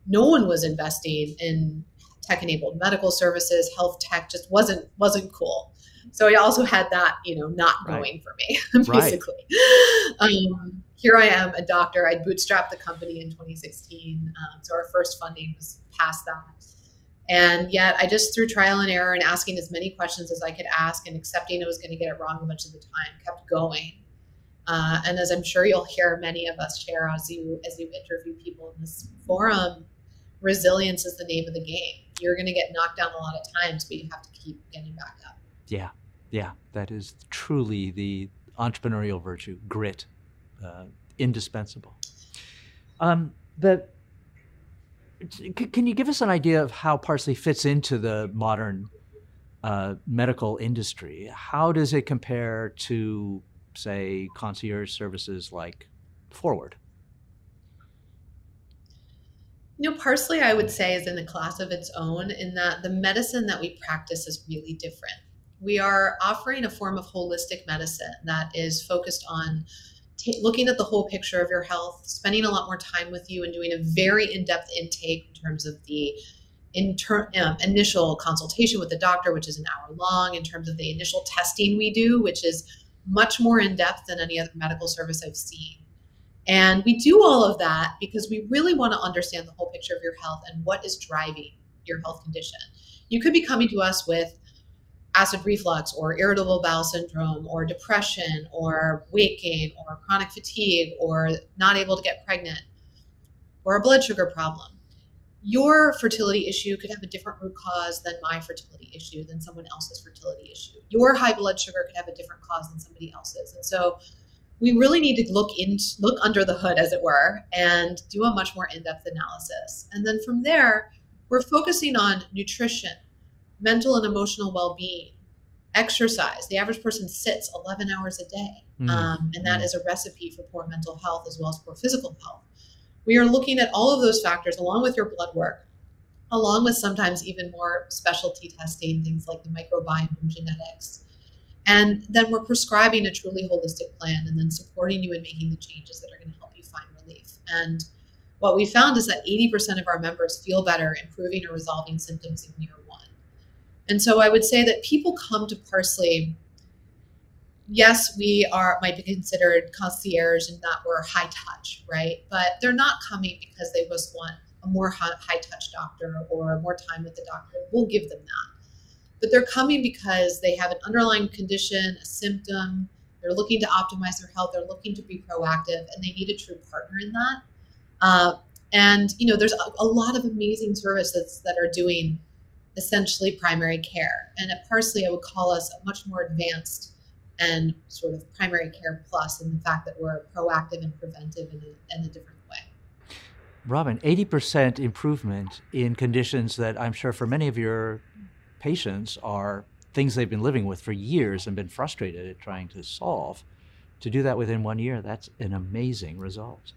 no 0.06 0.26
one 0.26 0.48
was 0.48 0.64
investing 0.64 1.36
in 1.38 1.84
tech-enabled 2.22 2.78
medical 2.80 3.12
services. 3.12 3.70
Health 3.76 4.00
tech 4.00 4.28
just 4.28 4.50
wasn't 4.50 4.88
wasn't 4.98 5.32
cool. 5.32 5.72
So 6.12 6.28
I 6.28 6.34
also 6.34 6.64
had 6.64 6.88
that, 6.90 7.16
you 7.24 7.36
know, 7.36 7.46
not 7.48 7.86
going 7.86 8.00
right. 8.00 8.22
for 8.22 8.34
me, 8.38 8.84
basically. 8.92 9.34
Right. 10.20 10.46
Um, 10.58 10.82
here 11.00 11.16
I 11.16 11.28
am, 11.28 11.54
a 11.54 11.62
doctor. 11.62 12.06
I 12.06 12.16
bootstrapped 12.16 12.68
the 12.68 12.76
company 12.76 13.22
in 13.22 13.30
2016. 13.30 14.34
Um, 14.36 14.60
so 14.62 14.74
our 14.74 14.84
first 14.92 15.18
funding 15.18 15.54
was 15.56 15.80
past 15.98 16.26
that. 16.26 16.44
And 17.30 17.72
yet 17.72 17.96
I 17.98 18.06
just 18.06 18.34
through 18.34 18.48
trial 18.48 18.80
and 18.80 18.90
error 18.90 19.14
and 19.14 19.22
asking 19.22 19.56
as 19.56 19.70
many 19.70 19.90
questions 19.90 20.30
as 20.30 20.42
I 20.42 20.50
could 20.50 20.66
ask 20.78 21.08
and 21.08 21.16
accepting 21.16 21.62
I 21.62 21.66
was 21.66 21.78
going 21.78 21.90
to 21.90 21.96
get 21.96 22.08
it 22.08 22.20
wrong 22.20 22.40
a 22.42 22.44
bunch 22.44 22.66
of 22.66 22.72
the 22.72 22.80
time, 22.80 23.14
kept 23.24 23.48
going. 23.48 23.92
Uh, 24.66 25.00
and 25.06 25.18
as 25.18 25.30
I'm 25.30 25.42
sure 25.42 25.64
you'll 25.64 25.86
hear 25.86 26.18
many 26.20 26.46
of 26.48 26.58
us 26.58 26.82
share 26.82 27.08
as 27.08 27.30
you 27.30 27.60
as 27.64 27.78
you 27.78 27.90
interview 28.04 28.34
people 28.34 28.72
in 28.74 28.80
this 28.82 29.08
forum, 29.26 29.86
resilience 30.42 31.06
is 31.06 31.16
the 31.16 31.24
name 31.24 31.48
of 31.48 31.54
the 31.54 31.64
game. 31.64 32.04
You're 32.20 32.36
going 32.36 32.46
to 32.46 32.52
get 32.52 32.72
knocked 32.72 32.98
down 32.98 33.10
a 33.12 33.22
lot 33.22 33.34
of 33.34 33.62
times, 33.62 33.84
but 33.84 33.96
you 33.96 34.08
have 34.12 34.22
to 34.22 34.30
keep 34.32 34.60
getting 34.70 34.92
back 34.96 35.16
up. 35.26 35.38
Yeah, 35.68 35.90
yeah, 36.30 36.50
that 36.72 36.90
is 36.90 37.14
truly 37.30 37.90
the 37.90 38.28
entrepreneurial 38.58 39.22
virtue, 39.22 39.58
grit, 39.66 40.04
uh, 40.64 40.84
indispensable. 41.18 41.96
Um, 43.00 43.32
the 43.58 43.86
can 45.54 45.86
you 45.86 45.94
give 45.94 46.08
us 46.08 46.22
an 46.22 46.30
idea 46.30 46.62
of 46.62 46.70
how 46.70 46.96
Parsley 46.96 47.34
fits 47.34 47.66
into 47.66 47.98
the 47.98 48.30
modern 48.32 48.86
uh, 49.62 49.96
medical 50.06 50.56
industry? 50.56 51.30
How 51.34 51.72
does 51.72 51.92
it 51.92 52.06
compare 52.06 52.70
to, 52.70 53.42
say, 53.76 54.28
concierge 54.34 54.90
services 54.92 55.52
like 55.52 55.88
Forward? 56.30 56.76
You 59.76 59.90
know, 59.90 59.96
Parsley, 59.96 60.40
I 60.40 60.54
would 60.54 60.70
say, 60.70 60.94
is 60.94 61.06
in 61.06 61.18
a 61.18 61.24
class 61.24 61.60
of 61.60 61.70
its 61.70 61.90
own 61.96 62.30
in 62.30 62.54
that 62.54 62.82
the 62.82 62.90
medicine 62.90 63.46
that 63.46 63.60
we 63.60 63.78
practice 63.86 64.26
is 64.26 64.44
really 64.48 64.74
different. 64.74 65.14
We 65.60 65.78
are 65.78 66.16
offering 66.22 66.64
a 66.64 66.70
form 66.70 66.96
of 66.96 67.06
holistic 67.06 67.66
medicine 67.66 68.12
that 68.24 68.52
is 68.54 68.82
focused 68.82 69.24
on 69.28 69.66
t- 70.20 70.38
looking 70.42 70.68
at 70.68 70.76
the 70.76 70.84
whole 70.84 71.08
picture 71.08 71.40
of 71.40 71.48
your 71.50 71.62
health, 71.62 72.02
spending 72.04 72.44
a 72.44 72.50
lot 72.50 72.66
more 72.66 72.76
time 72.76 73.10
with 73.10 73.30
you, 73.30 73.42
and 73.42 73.52
doing 73.52 73.72
a 73.72 73.78
very 73.78 74.32
in 74.32 74.44
depth 74.44 74.70
intake 74.78 75.28
in 75.28 75.42
terms 75.42 75.66
of 75.66 75.82
the 75.84 76.12
inter- 76.74 77.30
um, 77.36 77.56
initial 77.64 78.16
consultation 78.16 78.78
with 78.78 78.90
the 78.90 78.98
doctor, 78.98 79.32
which 79.32 79.48
is 79.48 79.58
an 79.58 79.64
hour 79.66 79.94
long, 79.96 80.34
in 80.34 80.42
terms 80.42 80.68
of 80.68 80.76
the 80.76 80.90
initial 80.90 81.24
testing 81.26 81.78
we 81.78 81.92
do, 81.92 82.22
which 82.22 82.44
is 82.44 82.64
much 83.06 83.40
more 83.40 83.60
in 83.60 83.74
depth 83.74 84.02
than 84.06 84.20
any 84.20 84.38
other 84.38 84.50
medical 84.54 84.86
service 84.86 85.22
I've 85.26 85.36
seen. 85.36 85.78
And 86.46 86.82
we 86.84 86.98
do 86.98 87.22
all 87.22 87.44
of 87.44 87.58
that 87.58 87.94
because 88.00 88.28
we 88.30 88.46
really 88.50 88.74
want 88.74 88.92
to 88.92 88.98
understand 88.98 89.46
the 89.46 89.52
whole 89.52 89.70
picture 89.70 89.94
of 89.94 90.02
your 90.02 90.14
health 90.22 90.42
and 90.52 90.64
what 90.64 90.84
is 90.84 90.98
driving 90.98 91.52
your 91.84 92.00
health 92.00 92.22
condition. 92.22 92.58
You 93.08 93.20
could 93.20 93.32
be 93.32 93.44
coming 93.44 93.68
to 93.68 93.80
us 93.80 94.06
with 94.06 94.38
acid 95.14 95.40
reflux 95.44 95.92
or 95.94 96.18
irritable 96.18 96.60
bowel 96.62 96.84
syndrome 96.84 97.46
or 97.46 97.64
depression 97.64 98.46
or 98.52 99.04
weight 99.12 99.40
gain 99.40 99.72
or 99.78 99.98
chronic 100.06 100.30
fatigue 100.30 100.92
or 101.00 101.30
not 101.56 101.76
able 101.76 101.96
to 101.96 102.02
get 102.02 102.24
pregnant 102.24 102.60
or 103.64 103.76
a 103.76 103.80
blood 103.80 104.02
sugar 104.02 104.26
problem. 104.26 104.72
Your 105.42 105.94
fertility 105.94 106.46
issue 106.48 106.76
could 106.76 106.90
have 106.90 107.02
a 107.02 107.06
different 107.06 107.40
root 107.40 107.54
cause 107.54 108.02
than 108.02 108.14
my 108.22 108.40
fertility 108.40 108.92
issue, 108.94 109.24
than 109.24 109.40
someone 109.40 109.66
else's 109.72 110.00
fertility 110.00 110.50
issue. 110.52 110.78
Your 110.90 111.14
high 111.14 111.32
blood 111.32 111.58
sugar 111.58 111.84
could 111.86 111.96
have 111.96 112.08
a 112.08 112.14
different 112.14 112.42
cause 112.42 112.68
than 112.70 112.78
somebody 112.78 113.10
else's. 113.14 113.54
And 113.54 113.64
so 113.64 113.98
we 114.60 114.72
really 114.72 115.00
need 115.00 115.24
to 115.24 115.32
look 115.32 115.50
in 115.58 115.78
look 115.98 116.18
under 116.22 116.44
the 116.44 116.54
hood 116.54 116.78
as 116.78 116.92
it 116.92 117.02
were 117.02 117.40
and 117.54 118.02
do 118.10 118.24
a 118.24 118.34
much 118.34 118.54
more 118.54 118.68
in-depth 118.74 119.06
analysis. 119.06 119.88
And 119.92 120.06
then 120.06 120.20
from 120.24 120.42
there, 120.42 120.92
we're 121.30 121.42
focusing 121.42 121.96
on 121.96 122.24
nutrition, 122.32 122.92
mental 123.60 123.96
and 123.96 124.06
emotional 124.06 124.52
well-being. 124.52 125.12
Exercise. 125.74 126.48
The 126.48 126.58
average 126.58 126.82
person 126.82 127.08
sits 127.08 127.50
11 127.54 127.90
hours 127.90 128.18
a 128.20 128.28
day 128.28 128.64
mm. 128.80 128.90
um, 128.90 129.30
and 129.34 129.46
that 129.46 129.60
mm. 129.60 129.74
a 129.74 129.84
recipe 129.86 130.30
for 130.30 130.42
poor 130.44 130.66
mental 130.66 130.98
health 130.98 131.26
as 131.28 131.38
well 131.40 131.50
as 131.50 131.58
poor 131.58 131.76
physical 131.76 132.16
health. 132.24 132.42
We 133.04 133.16
are 133.18 133.24
looking 133.24 133.58
at 133.58 133.70
all 133.72 133.92
of 133.92 134.02
those 134.02 134.20
factors 134.20 134.56
along 134.56 134.82
with 134.82 134.96
your 134.96 135.10
blood 135.10 135.34
work 135.34 135.68
along 136.32 136.64
with 136.64 136.76
sometimes 136.76 137.26
even 137.26 137.50
more 137.50 137.86
specialty 137.88 138.52
testing 138.58 139.02
things 139.02 139.26
like 139.26 139.42
the 139.42 139.48
microbiome 139.50 140.16
and 140.20 140.30
genetics. 140.30 141.04
And 141.66 142.04
then 142.08 142.30
we're 142.30 142.44
prescribing 142.44 143.06
a 143.06 143.12
truly 143.12 143.48
holistic 143.48 143.96
plan 143.98 144.24
and 144.26 144.38
then 144.38 144.50
supporting 144.50 145.02
you 145.02 145.12
in 145.12 145.22
making 145.22 145.50
the 145.50 145.56
changes 145.56 146.00
that 146.00 146.08
are 146.14 146.18
going 146.18 146.32
to 146.32 146.38
help 146.38 146.52
you 146.56 146.62
find 146.62 146.86
relief. 147.02 147.28
And 147.52 147.84
what 148.38 148.56
we 148.56 148.64
found 148.64 148.96
is 148.96 149.06
that 149.06 149.24
80% 149.26 149.80
of 149.80 149.86
our 149.86 149.98
members 149.98 150.42
feel 150.44 150.64
better 150.64 150.96
improving 151.02 151.44
or 151.46 151.52
resolving 151.52 151.98
symptoms 151.98 152.46
in 152.46 152.62
year 152.62 152.72
and 153.90 154.00
so 154.00 154.20
I 154.20 154.28
would 154.28 154.44
say 154.44 154.64
that 154.64 154.82
people 154.84 155.14
come 155.14 155.48
to 155.48 155.56
Parsley. 155.56 156.36
Yes, 157.68 158.16
we 158.16 158.46
are 158.52 158.78
might 158.80 158.96
be 158.96 159.02
considered 159.02 159.72
concierge 159.72 160.48
and 160.48 160.62
that 160.62 160.78
we're 160.86 161.02
high 161.02 161.28
touch, 161.28 161.84
right? 161.90 162.18
But 162.30 162.52
they're 162.62 162.72
not 162.72 162.94
coming 163.08 163.38
because 163.40 163.72
they 163.72 163.86
just 163.88 164.14
want 164.14 164.32
a 164.62 164.68
more 164.68 164.90
high 164.90 165.38
touch 165.40 165.72
doctor 165.72 166.26
or 166.30 166.60
more 166.60 166.76
time 166.76 167.02
with 167.02 167.16
the 167.16 167.26
doctor. 167.28 167.56
We'll 167.72 167.86
give 167.86 168.08
them 168.08 168.20
that. 168.20 168.68
But 169.20 169.30
they're 169.32 169.44
coming 169.44 169.82
because 169.82 170.40
they 170.40 170.54
have 170.56 170.70
an 170.70 170.78
underlying 170.84 171.28
condition, 171.28 171.96
a 172.00 172.04
symptom. 172.04 172.88
They're 173.20 173.34
looking 173.34 173.60
to 173.60 173.66
optimize 173.66 174.20
their 174.20 174.30
health. 174.34 174.50
They're 174.52 174.66
looking 174.66 174.94
to 174.94 175.02
be 175.02 175.24
proactive, 175.28 175.86
and 175.94 176.02
they 176.02 176.12
need 176.12 176.30
a 176.30 176.36
true 176.36 176.56
partner 176.70 176.98
in 177.02 177.12
that. 177.12 177.42
Uh, 178.00 178.32
and 178.72 179.10
you 179.18 179.26
know, 179.26 179.36
there's 179.36 179.52
a, 179.52 179.72
a 179.80 179.84
lot 179.84 180.16
of 180.16 180.24
amazing 180.24 180.76
services 180.76 181.42
that 181.44 181.56
are 181.60 181.68
doing 181.70 182.20
essentially 182.76 183.32
primary 183.32 183.78
care. 183.78 184.32
And 184.38 184.50
at 184.50 184.68
Parsley, 184.68 185.06
I 185.06 185.10
would 185.10 185.22
call 185.22 185.50
us 185.50 185.70
a 185.72 185.84
much 185.84 186.06
more 186.06 186.22
advanced 186.22 186.92
and 187.38 187.74
sort 187.88 188.14
of 188.14 188.32
primary 188.34 188.70
care 188.70 189.04
plus 189.08 189.40
in 189.40 189.54
the 189.54 189.60
fact 189.60 189.86
that 189.86 189.94
we're 189.98 190.24
proactive 190.36 190.82
and 190.84 190.98
preventive 190.98 191.50
in 191.52 191.62
a, 191.62 191.96
in 191.96 192.04
a 192.04 192.08
different 192.08 192.38
way. 192.50 192.58
Robin, 193.66 193.98
80% 193.98 194.78
improvement 194.78 195.62
in 195.72 195.94
conditions 195.94 196.56
that 196.56 196.80
I'm 196.80 196.92
sure 196.92 197.12
for 197.12 197.26
many 197.26 197.48
of 197.48 197.56
your 197.56 198.02
patients 198.60 199.18
are 199.22 199.64
things 199.92 200.14
they've 200.14 200.30
been 200.30 200.42
living 200.42 200.66
with 200.66 200.80
for 200.80 200.92
years 200.92 201.46
and 201.46 201.56
been 201.56 201.68
frustrated 201.68 202.28
at 202.28 202.38
trying 202.38 202.68
to 202.68 202.82
solve. 202.82 203.42
To 204.00 204.10
do 204.10 204.22
that 204.22 204.38
within 204.38 204.62
one 204.62 204.78
year, 204.78 205.02
that's 205.02 205.28
an 205.38 205.52
amazing 205.52 206.18
result. 206.18 206.72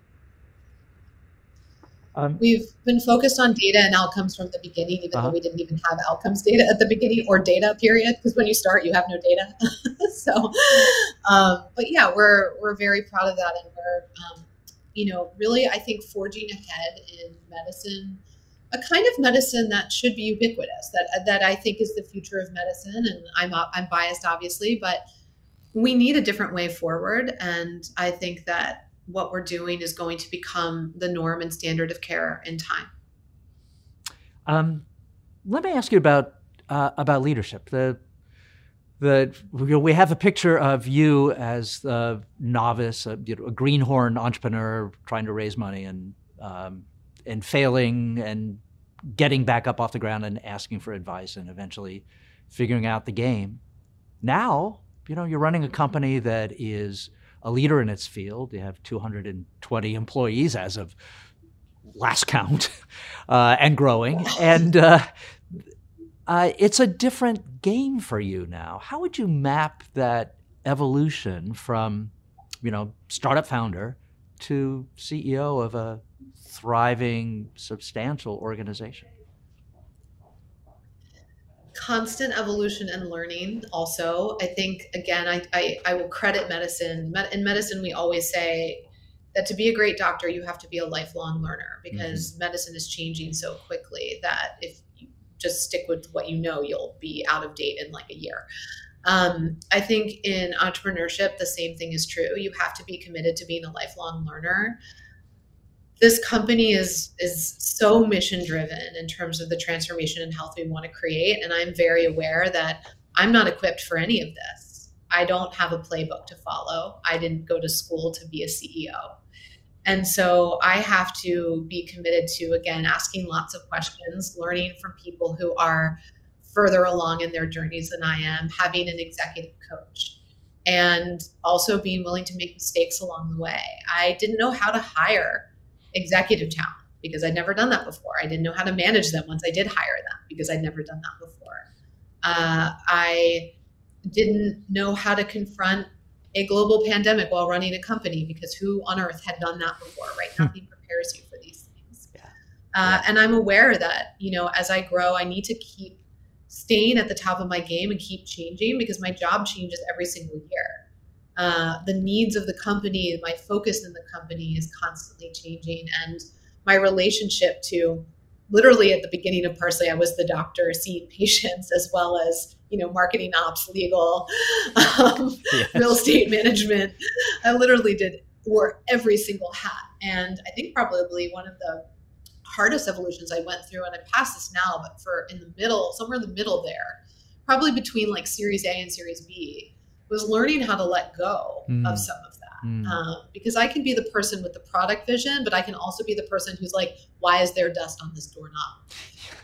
Um, 2.16 2.38
We've 2.40 2.66
been 2.86 3.00
focused 3.00 3.40
on 3.40 3.54
data 3.54 3.80
and 3.80 3.96
outcomes 3.96 4.36
from 4.36 4.48
the 4.48 4.60
beginning, 4.62 5.00
even 5.04 5.18
uh-huh. 5.18 5.28
though 5.28 5.34
we 5.34 5.40
didn't 5.40 5.60
even 5.60 5.80
have 5.90 6.00
outcomes 6.10 6.44
data 6.44 6.68
at 6.70 6.78
the 6.80 6.86
beginning 6.86 7.26
or 7.28 7.40
data 7.40 7.76
period. 7.80 8.16
Because 8.18 8.36
when 8.36 8.46
you 8.46 8.54
start, 8.54 8.86
you 8.86 8.94
have 8.94 9.06
no 9.10 9.20
data. 9.20 10.10
so, 10.14 10.52
um, 11.30 11.66
but 11.76 11.90
yeah, 11.90 12.12
we're 12.16 12.52
we're 12.62 12.76
very 12.76 13.02
proud 13.04 13.28
of 13.30 13.38
that, 13.38 13.54
and 13.64 13.72
we're 13.76 14.38
um, 14.38 14.46
you 14.94 15.12
know 15.12 15.32
really 15.38 15.68
I 15.68 15.80
think 15.80 16.04
forging 16.04 16.50
ahead 16.52 17.00
in 17.24 17.36
medicine, 17.50 18.20
a 18.74 18.78
kind 18.88 19.06
of 19.08 19.20
medicine 19.20 19.70
that 19.70 19.92
should 19.92 20.16
be 20.16 20.24
ubiquitous. 20.24 20.92
That 20.94 21.24
that 21.26 21.42
I 21.42 21.56
think 21.56 21.82
is 21.82 21.96
the 21.96 22.04
future 22.04 22.38
of 22.38 22.52
medicine, 22.54 23.06
and 23.08 23.24
I'm 23.36 23.54
I'm 23.74 23.88
biased 23.90 24.26
obviously, 24.26 24.78
but 24.80 25.06
we 25.74 25.96
need 25.96 26.16
a 26.16 26.22
different 26.22 26.54
way 26.54 26.70
forward, 26.70 27.36
and 27.40 27.90
I 27.98 28.12
think 28.12 28.46
that 28.46 28.90
what 29.06 29.32
we're 29.32 29.44
doing 29.44 29.82
is 29.82 29.94
going 29.94 30.18
to 30.18 30.32
become 30.32 30.94
the 30.96 31.08
norm 31.08 31.42
and 31.42 31.54
standard 31.54 31.92
of 31.92 32.02
care 32.02 32.42
in 32.46 32.58
time. 32.58 32.88
Um, 34.48 34.86
let 35.46 35.64
me 35.64 35.72
ask 35.72 35.92
you 35.92 35.98
about 35.98 36.36
uh, 36.70 36.92
about 36.98 37.22
leadership. 37.22 37.70
The 37.70 38.00
the 39.00 39.36
we 39.52 39.94
have 39.94 40.12
a 40.12 40.16
picture 40.16 40.58
of 40.58 40.88
you 40.88 41.32
as 41.34 41.84
a 41.84 42.22
novice, 42.40 43.06
a, 43.06 43.20
you 43.26 43.36
know, 43.36 43.46
a 43.48 43.52
greenhorn 43.52 44.18
entrepreneur 44.18 44.92
trying 45.06 45.26
to 45.26 45.34
raise 45.34 45.58
money 45.58 45.84
and 45.84 46.14
um, 46.42 46.86
and 47.26 47.44
failing 47.44 48.20
and 48.20 48.60
getting 49.16 49.44
back 49.44 49.68
up 49.68 49.82
off 49.82 49.92
the 49.92 50.00
ground 50.00 50.24
and 50.24 50.44
asking 50.46 50.80
for 50.80 50.94
advice 50.94 51.36
and 51.36 51.50
eventually 51.50 52.06
figuring 52.50 52.86
out 52.86 53.06
the 53.06 53.12
game. 53.12 53.60
Now, 54.22 54.80
you 55.08 55.16
know, 55.16 55.26
you're 55.26 55.40
running 55.40 55.66
a 55.66 55.70
company 55.70 56.20
that 56.20 56.54
is 56.58 57.10
a 57.44 57.52
leader 57.52 57.82
in 57.82 57.90
its 57.90 58.08
field. 58.08 58.54
You 58.54 58.60
have 58.60 58.82
220 58.84 59.96
employees 59.96 60.56
as 60.56 60.78
of 60.78 60.96
last 61.94 62.26
count, 62.26 62.70
uh, 63.30 63.58
and 63.60 63.78
growing. 63.78 64.26
And 64.40 64.76
uh, 64.76 65.00
uh, 66.28 66.52
it's 66.58 66.80
a 66.80 66.88
different 66.88 67.62
game 67.62 68.00
for 68.00 68.20
you 68.20 68.48
now. 68.48 68.80
How 68.82 69.00
would 69.02 69.18
you 69.18 69.28
map 69.28 69.84
that 69.94 70.36
evolution 70.66 71.54
from, 71.54 72.12
you 72.62 72.72
know, 72.72 72.94
startup 73.10 73.46
founder 73.46 73.98
to 74.40 74.88
CEO 74.98 75.64
of 75.64 75.76
a 75.76 76.00
thriving, 76.38 77.52
substantial 77.56 78.38
organization? 78.38 79.10
Constant 81.74 82.38
evolution 82.38 82.90
and 82.90 83.10
learning 83.10 83.64
also. 83.72 84.38
I 84.42 84.48
think 84.48 84.88
again 84.94 85.28
i 85.28 85.42
i, 85.54 85.78
I 85.86 85.94
will 85.96 86.08
credit 86.08 86.50
medicine. 86.50 87.14
In 87.32 87.44
medicine 87.44 87.82
we 87.82 87.94
always 87.94 88.32
say 88.32 88.86
that 89.36 89.46
to 89.48 89.56
be 89.56 89.70
a 89.70 89.74
great 89.74 89.98
doctor 89.98 90.30
you 90.30 90.44
have 90.44 90.60
to 90.60 90.68
be 90.68 90.78
a 90.78 90.86
lifelong 90.86 91.42
learner 91.42 91.80
because 91.84 92.32
mm-hmm. 92.32 92.40
medicine 92.40 92.76
is 92.76 92.88
changing 92.88 93.34
so 93.34 93.56
quickly 93.68 94.20
that 94.22 94.58
if 94.62 94.80
you 94.96 95.08
just 95.40 95.64
stick 95.64 95.86
with 95.88 96.08
what 96.12 96.30
you 96.30 96.38
know 96.38 96.62
you'll 96.62 96.96
be 97.02 97.26
out 97.28 97.44
of 97.44 97.56
date 97.56 97.78
in 97.84 97.92
like 97.92 98.10
a 98.10 98.16
year. 98.16 98.46
Um, 99.06 99.60
i 99.72 99.82
think 99.82 100.24
in 100.24 100.54
entrepreneurship 100.54 101.38
the 101.38 101.46
same 101.46 101.76
thing 101.76 101.94
is 101.94 102.06
true. 102.06 102.38
You 102.38 102.52
have 102.60 102.74
to 102.76 102.84
be 102.86 102.98
committed 102.98 103.36
to 103.38 103.46
being 103.46 103.66
a 103.66 103.72
lifelong 103.72 104.26
learner 104.26 104.80
this 106.04 106.20
company 106.20 106.74
is 106.74 107.12
is 107.20 107.56
so 107.60 108.06
mission 108.06 108.46
driven 108.46 108.94
in 109.00 109.08
terms 109.08 109.40
of 109.40 109.48
the 109.48 109.56
transformation 109.56 110.22
and 110.22 110.34
health 110.34 110.54
we 110.58 110.68
want 110.68 110.84
to 110.84 110.92
create 110.92 111.42
and 111.42 111.54
i'm 111.54 111.74
very 111.74 112.04
aware 112.04 112.50
that 112.52 112.86
i'm 113.16 113.32
not 113.32 113.48
equipped 113.48 113.82
for 113.82 113.98
any 113.98 114.20
of 114.22 114.28
this. 114.36 114.90
I 115.10 115.24
don't 115.26 115.54
have 115.54 115.72
a 115.72 115.78
playbook 115.78 116.26
to 116.26 116.36
follow. 116.38 117.00
I 117.06 117.20
didn't 117.20 117.46
go 117.46 117.62
to 117.62 117.70
school 117.70 118.12
to 118.16 118.28
be 118.28 118.44
a 118.44 118.48
ceo 118.48 119.16
and 119.86 120.06
so 120.06 120.60
i 120.62 120.76
have 120.76 121.14
to 121.22 121.66
be 121.70 121.88
committed 121.88 122.28
to 122.36 122.52
again 122.52 122.86
asking 122.86 123.28
lots 123.28 123.56
of 123.56 123.62
questions 123.70 124.36
learning 124.38 124.74
from 124.82 124.92
people 125.02 125.38
who 125.40 125.56
are 125.56 126.00
further 126.54 126.84
along 126.84 127.22
in 127.22 127.32
their 127.32 127.46
journeys 127.46 127.90
than 127.92 128.04
i 128.04 128.18
am 128.20 128.50
having 128.50 128.90
an 128.90 129.00
executive 129.00 129.56
coach 129.72 130.20
and 130.66 131.22
also 131.46 131.82
being 131.82 132.04
willing 132.04 132.26
to 132.26 132.36
make 132.38 132.54
mistakes 132.54 133.02
along 133.02 133.30
the 133.32 133.42
way. 133.42 133.62
I 133.94 134.16
didn't 134.18 134.38
know 134.38 134.52
how 134.52 134.72
to 134.72 134.80
hire 134.80 135.53
executive 135.94 136.50
talent 136.50 136.76
because 137.02 137.24
I'd 137.24 137.34
never 137.34 137.54
done 137.54 137.70
that 137.70 137.86
before. 137.86 138.14
I 138.22 138.28
didn't 138.28 138.44
know 138.44 138.54
how 138.54 138.64
to 138.64 138.72
manage 138.72 139.12
them 139.12 139.26
once 139.28 139.44
I 139.46 139.52
did 139.52 139.68
hire 139.68 139.98
them 140.10 140.18
because 140.30 140.50
I'd 140.50 140.62
never 140.62 140.82
done 140.84 141.02
that 141.02 141.26
before. 141.26 141.74
Uh, 142.24 142.72
I 142.88 143.54
didn't 144.10 144.64
know 144.70 144.96
how 144.96 145.14
to 145.16 145.24
confront 145.24 145.88
a 146.36 146.48
global 146.48 146.84
pandemic 146.86 147.32
while 147.32 147.48
running 147.48 147.74
a 147.74 147.82
company 147.82 148.26
because 148.26 148.54
who 148.54 148.82
on 148.86 149.00
earth 149.00 149.24
had 149.24 149.36
done 149.40 149.60
that 149.60 149.78
before, 149.80 150.08
right? 150.18 150.30
Hmm. 150.36 150.44
Nothing 150.44 150.68
prepares 150.68 151.14
you 151.16 151.24
for 151.30 151.38
these 151.44 151.70
things. 151.76 152.10
Yeah. 152.16 152.22
Uh, 152.76 153.02
and 153.08 153.20
I'm 153.20 153.34
aware 153.34 153.78
that, 153.78 154.16
you 154.20 154.32
know, 154.32 154.48
as 154.56 154.72
I 154.72 154.82
grow, 154.82 155.16
I 155.16 155.26
need 155.26 155.44
to 155.46 155.54
keep 155.56 156.00
staying 156.48 156.98
at 156.98 157.08
the 157.08 157.16
top 157.16 157.40
of 157.40 157.48
my 157.48 157.60
game 157.60 157.92
and 157.92 158.00
keep 158.00 158.26
changing 158.26 158.78
because 158.78 159.02
my 159.02 159.12
job 159.12 159.46
changes 159.46 159.80
every 159.92 160.06
single 160.06 160.38
year. 160.38 160.83
Uh, 161.38 161.80
the 161.86 161.94
needs 161.94 162.36
of 162.36 162.46
the 162.46 162.54
company, 162.54 163.20
my 163.24 163.34
focus 163.34 163.86
in 163.86 163.94
the 163.94 164.04
company 164.14 164.54
is 164.54 164.72
constantly 164.82 165.32
changing, 165.34 165.88
and 166.06 166.20
my 166.66 166.76
relationship 166.76 167.62
to 167.64 168.06
literally 168.52 168.94
at 168.94 169.02
the 169.02 169.10
beginning 169.12 169.46
of 169.46 169.58
Parsley, 169.58 169.90
I 169.90 169.96
was 169.96 170.16
the 170.16 170.28
doctor 170.28 170.72
seeing 170.74 171.08
patients 171.18 171.72
as 171.76 171.90
well 171.94 172.18
as 172.18 172.56
you 172.70 172.78
know 172.78 172.92
marketing 172.92 173.32
ops, 173.36 173.70
legal, 173.70 174.28
um, 174.76 175.36
yes. 175.52 175.74
real 175.76 175.92
estate 175.92 176.30
management. 176.30 176.94
I 177.44 177.54
literally 177.54 177.96
did 177.96 178.22
wore 178.46 178.82
every 178.90 179.18
single 179.18 179.52
hat, 179.54 179.72
and 180.02 180.40
I 180.48 180.52
think 180.52 180.76
probably 180.76 181.30
one 181.32 181.48
of 181.48 181.58
the 181.60 181.86
hardest 182.44 182.88
evolutions 182.88 183.32
I 183.32 183.42
went 183.42 183.66
through, 183.70 183.86
and 183.86 183.96
I 183.96 184.00
passed 184.14 184.36
this 184.36 184.54
now, 184.54 184.80
but 184.84 185.02
for 185.02 185.26
in 185.30 185.40
the 185.40 185.52
middle, 185.58 185.94
somewhere 185.94 186.18
in 186.18 186.22
the 186.22 186.36
middle 186.36 186.62
there, 186.62 187.06
probably 187.48 187.72
between 187.72 188.12
like 188.12 188.28
Series 188.28 188.66
A 188.66 188.82
and 188.82 188.92
Series 188.92 189.22
B 189.22 189.73
was 190.14 190.30
learning 190.30 190.62
how 190.62 190.76
to 190.76 190.84
let 190.86 191.18
go 191.18 191.64
mm. 191.70 191.86
of 191.90 191.98
some 191.98 192.18
of 192.28 192.40
that. 192.40 192.68
Mm. 192.68 192.88
Um, 192.88 193.18
because 193.34 193.56
I 193.56 193.68
can 193.68 193.84
be 193.84 193.94
the 193.94 194.04
person 194.04 194.42
with 194.42 194.54
the 194.54 194.62
product 194.62 195.08
vision, 195.08 195.44
but 195.44 195.54
I 195.54 195.62
can 195.62 195.76
also 195.76 196.04
be 196.04 196.14
the 196.14 196.24
person 196.24 196.56
who's 196.60 196.74
like, 196.74 196.96
why 197.20 197.42
is 197.42 197.54
there 197.54 197.74
dust 197.74 198.02
on 198.02 198.12
this 198.16 198.28
doorknob? 198.28 198.60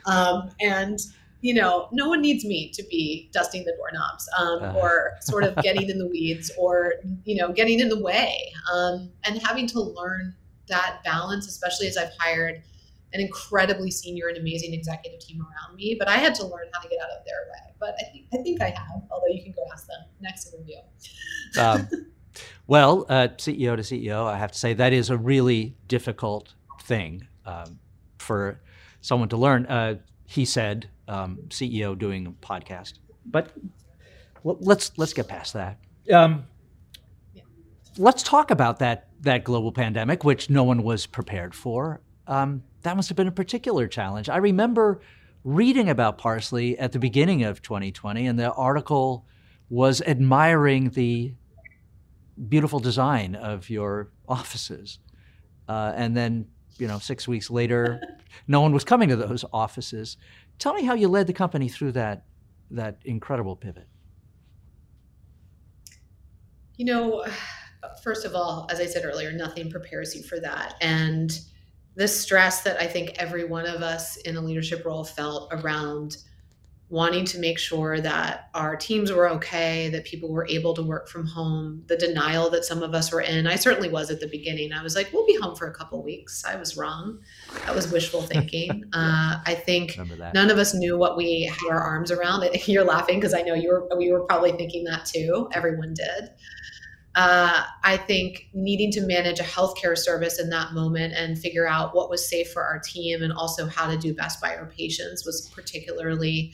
Um, 0.05 0.49
and 0.61 0.97
you 1.41 1.53
know, 1.53 1.87
no 1.91 2.07
one 2.07 2.21
needs 2.21 2.43
me 2.43 2.69
to 2.71 2.83
be 2.83 3.29
dusting 3.31 3.63
the 3.63 3.73
doorknobs 3.77 4.27
um, 4.37 4.63
uh. 4.63 4.79
or 4.79 5.11
sort 5.21 5.43
of 5.43 5.55
getting 5.57 5.89
in 5.89 5.97
the 5.97 6.07
weeds 6.13 6.51
or, 6.57 6.93
you 7.25 7.35
know, 7.35 7.51
getting 7.51 7.79
in 7.79 7.89
the 7.89 7.99
way 7.99 8.51
um, 8.73 9.09
and 9.25 9.41
having 9.45 9.67
to 9.67 9.81
learn 9.81 10.35
that 10.67 10.99
balance, 11.03 11.47
especially 11.47 11.87
as 11.87 11.97
I've 11.97 12.11
hired 12.19 12.61
an 13.13 13.21
incredibly 13.21 13.89
senior 13.89 14.27
and 14.27 14.37
amazing 14.37 14.73
executive 14.73 15.19
team 15.19 15.41
around 15.41 15.75
me, 15.75 15.95
but 15.97 16.07
I 16.07 16.17
had 16.17 16.35
to 16.35 16.43
learn 16.43 16.67
how 16.73 16.81
to 16.81 16.87
get 16.87 16.99
out 17.01 17.09
of 17.09 17.25
their 17.25 17.47
way. 17.51 17.73
But 17.79 17.95
I 17.99 18.11
think 18.11 18.25
I 18.33 18.37
think 18.37 18.61
I 18.61 18.69
have, 18.69 19.01
although 19.11 19.27
you 19.27 19.41
can 19.43 19.51
go 19.51 19.63
ask 19.73 19.87
them 19.87 19.99
next 20.21 20.53
interview. 20.53 20.77
um, 21.59 21.87
well, 22.67 23.05
uh, 23.09 23.29
CEO 23.37 23.75
to 23.75 23.81
CEO, 23.81 24.25
I 24.25 24.37
have 24.37 24.51
to 24.51 24.59
say 24.59 24.73
that 24.73 24.93
is 24.93 25.09
a 25.09 25.17
really 25.17 25.75
difficult 25.87 26.53
thing 26.83 27.27
um, 27.45 27.79
for 28.19 28.61
someone 29.01 29.29
to 29.29 29.37
learn. 29.37 29.65
Uh, 29.65 29.95
he 30.25 30.45
said, 30.45 30.89
um, 31.07 31.39
CEO 31.49 31.97
doing 31.97 32.27
a 32.27 32.31
podcast, 32.31 32.99
but 33.25 33.51
well, 34.43 34.57
let's 34.59 34.91
let's 34.97 35.13
get 35.13 35.27
past 35.27 35.53
that. 35.53 35.79
Um, 36.13 36.45
yeah. 37.33 37.41
Let's 37.97 38.21
talk 38.21 38.51
about 38.51 38.79
that 38.79 39.07
that 39.21 39.43
global 39.43 39.71
pandemic, 39.71 40.23
which 40.23 40.49
no 40.49 40.63
one 40.63 40.83
was 40.83 41.05
prepared 41.05 41.55
for. 41.55 42.01
Um, 42.27 42.63
that 42.81 42.95
must 42.95 43.09
have 43.09 43.15
been 43.15 43.27
a 43.27 43.31
particular 43.31 43.87
challenge. 43.87 44.29
I 44.29 44.37
remember 44.37 45.01
reading 45.43 45.89
about 45.89 46.17
Parsley 46.17 46.77
at 46.77 46.91
the 46.91 46.99
beginning 46.99 47.43
of 47.43 47.61
2020, 47.61 48.27
and 48.27 48.37
the 48.37 48.51
article 48.53 49.25
was 49.69 50.01
admiring 50.01 50.89
the 50.91 51.33
beautiful 52.47 52.79
design 52.79 53.35
of 53.35 53.69
your 53.69 54.09
offices. 54.27 54.99
Uh, 55.67 55.93
and 55.95 56.15
then, 56.15 56.47
you 56.77 56.87
know, 56.87 56.99
six 56.99 57.27
weeks 57.27 57.49
later, 57.49 58.01
no 58.47 58.61
one 58.61 58.73
was 58.73 58.83
coming 58.83 59.09
to 59.09 59.15
those 59.15 59.45
offices. 59.53 60.17
Tell 60.57 60.73
me 60.73 60.83
how 60.83 60.93
you 60.93 61.07
led 61.07 61.27
the 61.27 61.33
company 61.33 61.69
through 61.69 61.93
that 61.93 62.25
that 62.71 62.99
incredible 63.03 63.55
pivot. 63.55 63.87
You 66.77 66.85
know, 66.85 67.25
first 68.03 68.25
of 68.25 68.35
all, 68.35 68.67
as 68.69 68.79
I 68.79 68.85
said 68.85 69.03
earlier, 69.05 69.31
nothing 69.31 69.69
prepares 69.71 70.15
you 70.15 70.23
for 70.23 70.39
that, 70.39 70.75
and 70.81 71.39
the 71.99 72.07
stress 72.07 72.61
that 72.61 72.81
I 72.81 72.87
think 72.87 73.11
every 73.19 73.43
one 73.43 73.65
of 73.65 73.81
us 73.81 74.15
in 74.15 74.37
a 74.37 74.41
leadership 74.41 74.85
role 74.85 75.03
felt 75.03 75.51
around 75.51 76.15
wanting 76.87 77.25
to 77.25 77.39
make 77.39 77.59
sure 77.59 77.99
that 77.99 78.49
our 78.55 78.77
teams 78.77 79.11
were 79.11 79.29
okay, 79.29 79.89
that 79.89 80.05
people 80.05 80.31
were 80.31 80.47
able 80.47 80.73
to 80.73 80.81
work 80.81 81.09
from 81.09 81.27
home, 81.27 81.83
the 81.87 81.97
denial 81.97 82.49
that 82.51 82.63
some 82.63 82.81
of 82.83 82.93
us 82.93 83.11
were 83.11 83.19
in. 83.19 83.45
I 83.45 83.57
certainly 83.57 83.89
was 83.89 84.09
at 84.09 84.21
the 84.21 84.27
beginning. 84.27 84.71
I 84.71 84.81
was 84.81 84.95
like, 84.95 85.11
we'll 85.11 85.25
be 85.25 85.35
home 85.41 85.57
for 85.57 85.67
a 85.67 85.73
couple 85.73 86.01
weeks. 86.01 86.45
I 86.45 86.55
was 86.55 86.77
wrong. 86.77 87.19
That 87.65 87.75
was 87.75 87.91
wishful 87.91 88.21
thinking. 88.21 88.85
uh, 88.93 89.41
I 89.45 89.53
think 89.53 89.99
none 90.33 90.49
of 90.49 90.57
us 90.57 90.73
knew 90.73 90.97
what 90.97 91.17
we 91.17 91.43
had 91.43 91.69
our 91.69 91.81
arms 91.81 92.11
around. 92.11 92.47
You're 92.65 92.85
laughing 92.85 93.17
because 93.19 93.33
I 93.33 93.41
know 93.41 93.55
you 93.55 93.69
were, 93.69 93.89
we 93.97 94.09
were 94.09 94.21
probably 94.21 94.53
thinking 94.53 94.85
that 94.85 95.03
too. 95.03 95.49
Everyone 95.51 95.93
did. 95.93 96.29
Uh, 97.19 97.65
I 97.83 97.97
think 97.97 98.47
needing 98.53 98.93
to 98.93 99.01
manage 99.01 99.41
a 99.41 99.43
healthcare 99.43 99.97
service 99.97 100.39
in 100.39 100.49
that 100.51 100.71
moment 100.71 101.13
and 101.13 101.37
figure 101.37 101.67
out 101.67 101.93
what 101.93 102.09
was 102.09 102.25
safe 102.29 102.49
for 102.53 102.63
our 102.63 102.79
team 102.79 103.21
and 103.21 103.33
also 103.33 103.67
how 103.67 103.91
to 103.91 103.97
do 103.97 104.13
best 104.13 104.39
by 104.39 104.55
our 104.55 104.67
patients 104.67 105.25
was 105.25 105.49
particularly 105.53 106.53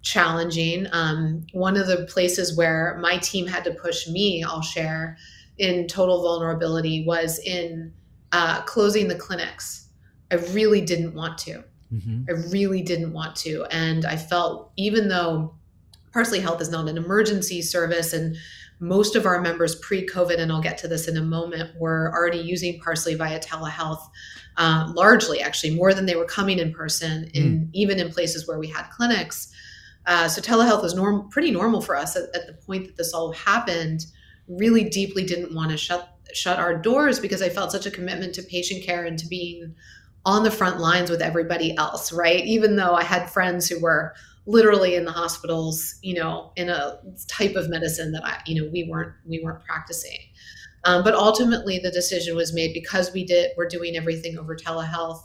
challenging. 0.00 0.86
Um, 0.92 1.46
one 1.52 1.76
of 1.76 1.88
the 1.88 2.06
places 2.06 2.56
where 2.56 2.96
my 3.02 3.18
team 3.18 3.46
had 3.46 3.64
to 3.64 3.70
push 3.72 4.08
me, 4.08 4.42
I'll 4.42 4.62
share, 4.62 5.18
in 5.58 5.86
total 5.88 6.22
vulnerability 6.22 7.04
was 7.04 7.38
in 7.40 7.92
uh, 8.32 8.62
closing 8.62 9.08
the 9.08 9.14
clinics. 9.14 9.90
I 10.30 10.36
really 10.36 10.80
didn't 10.80 11.12
want 11.12 11.36
to. 11.40 11.62
Mm-hmm. 11.92 12.22
I 12.30 12.32
really 12.50 12.80
didn't 12.80 13.12
want 13.12 13.36
to. 13.36 13.66
And 13.70 14.06
I 14.06 14.16
felt, 14.16 14.72
even 14.78 15.08
though 15.08 15.54
Parsley 16.14 16.40
Health 16.40 16.62
is 16.62 16.70
not 16.70 16.88
an 16.88 16.96
emergency 16.96 17.60
service 17.60 18.14
and 18.14 18.38
most 18.80 19.16
of 19.16 19.26
our 19.26 19.40
members 19.40 19.74
pre 19.76 20.06
COVID, 20.06 20.38
and 20.38 20.52
I'll 20.52 20.62
get 20.62 20.78
to 20.78 20.88
this 20.88 21.08
in 21.08 21.16
a 21.16 21.22
moment, 21.22 21.78
were 21.78 22.12
already 22.14 22.38
using 22.38 22.80
Parsley 22.80 23.14
via 23.14 23.40
telehealth, 23.40 24.08
uh, 24.56 24.90
largely 24.94 25.40
actually 25.40 25.74
more 25.74 25.94
than 25.94 26.06
they 26.06 26.16
were 26.16 26.24
coming 26.24 26.58
in 26.58 26.72
person, 26.72 27.30
in 27.34 27.60
mm. 27.60 27.68
even 27.72 27.98
in 27.98 28.10
places 28.10 28.46
where 28.46 28.58
we 28.58 28.68
had 28.68 28.88
clinics. 28.90 29.52
Uh, 30.06 30.28
so 30.28 30.40
telehealth 30.40 30.82
was 30.82 30.94
norm- 30.94 31.28
pretty 31.28 31.50
normal 31.50 31.80
for 31.80 31.96
us 31.96 32.16
at, 32.16 32.24
at, 32.34 32.46
the 32.46 32.54
point 32.66 32.86
that 32.86 32.96
this 32.96 33.12
all 33.12 33.32
happened. 33.32 34.06
Really 34.46 34.84
deeply 34.84 35.24
didn't 35.24 35.54
want 35.54 35.70
to 35.70 35.76
shut 35.76 36.14
shut 36.32 36.58
our 36.58 36.76
doors 36.76 37.18
because 37.18 37.42
I 37.42 37.48
felt 37.48 37.72
such 37.72 37.86
a 37.86 37.90
commitment 37.90 38.34
to 38.34 38.42
patient 38.42 38.84
care 38.84 39.04
and 39.04 39.18
to 39.18 39.26
being 39.26 39.74
on 40.26 40.42
the 40.42 40.50
front 40.50 40.78
lines 40.78 41.10
with 41.10 41.22
everybody 41.22 41.76
else, 41.76 42.12
right? 42.12 42.44
Even 42.44 42.76
though 42.76 42.94
I 42.94 43.02
had 43.02 43.30
friends 43.30 43.68
who 43.68 43.80
were 43.80 44.14
literally 44.46 44.94
in 44.94 45.04
the 45.04 45.12
hospitals, 45.12 45.96
you 46.02 46.14
know, 46.14 46.52
in 46.56 46.68
a 46.68 46.98
type 47.28 47.54
of 47.54 47.68
medicine 47.68 48.12
that 48.12 48.24
I, 48.24 48.40
you 48.46 48.60
know, 48.60 48.70
we 48.70 48.84
weren't 48.84 49.12
we 49.26 49.40
weren't 49.42 49.64
practicing. 49.64 50.18
Um, 50.84 51.02
but 51.02 51.14
ultimately, 51.14 51.78
the 51.78 51.90
decision 51.90 52.36
was 52.36 52.54
made 52.54 52.72
because 52.72 53.12
we 53.12 53.24
did 53.24 53.50
we're 53.56 53.68
doing 53.68 53.96
everything 53.96 54.38
over 54.38 54.56
telehealth 54.56 55.22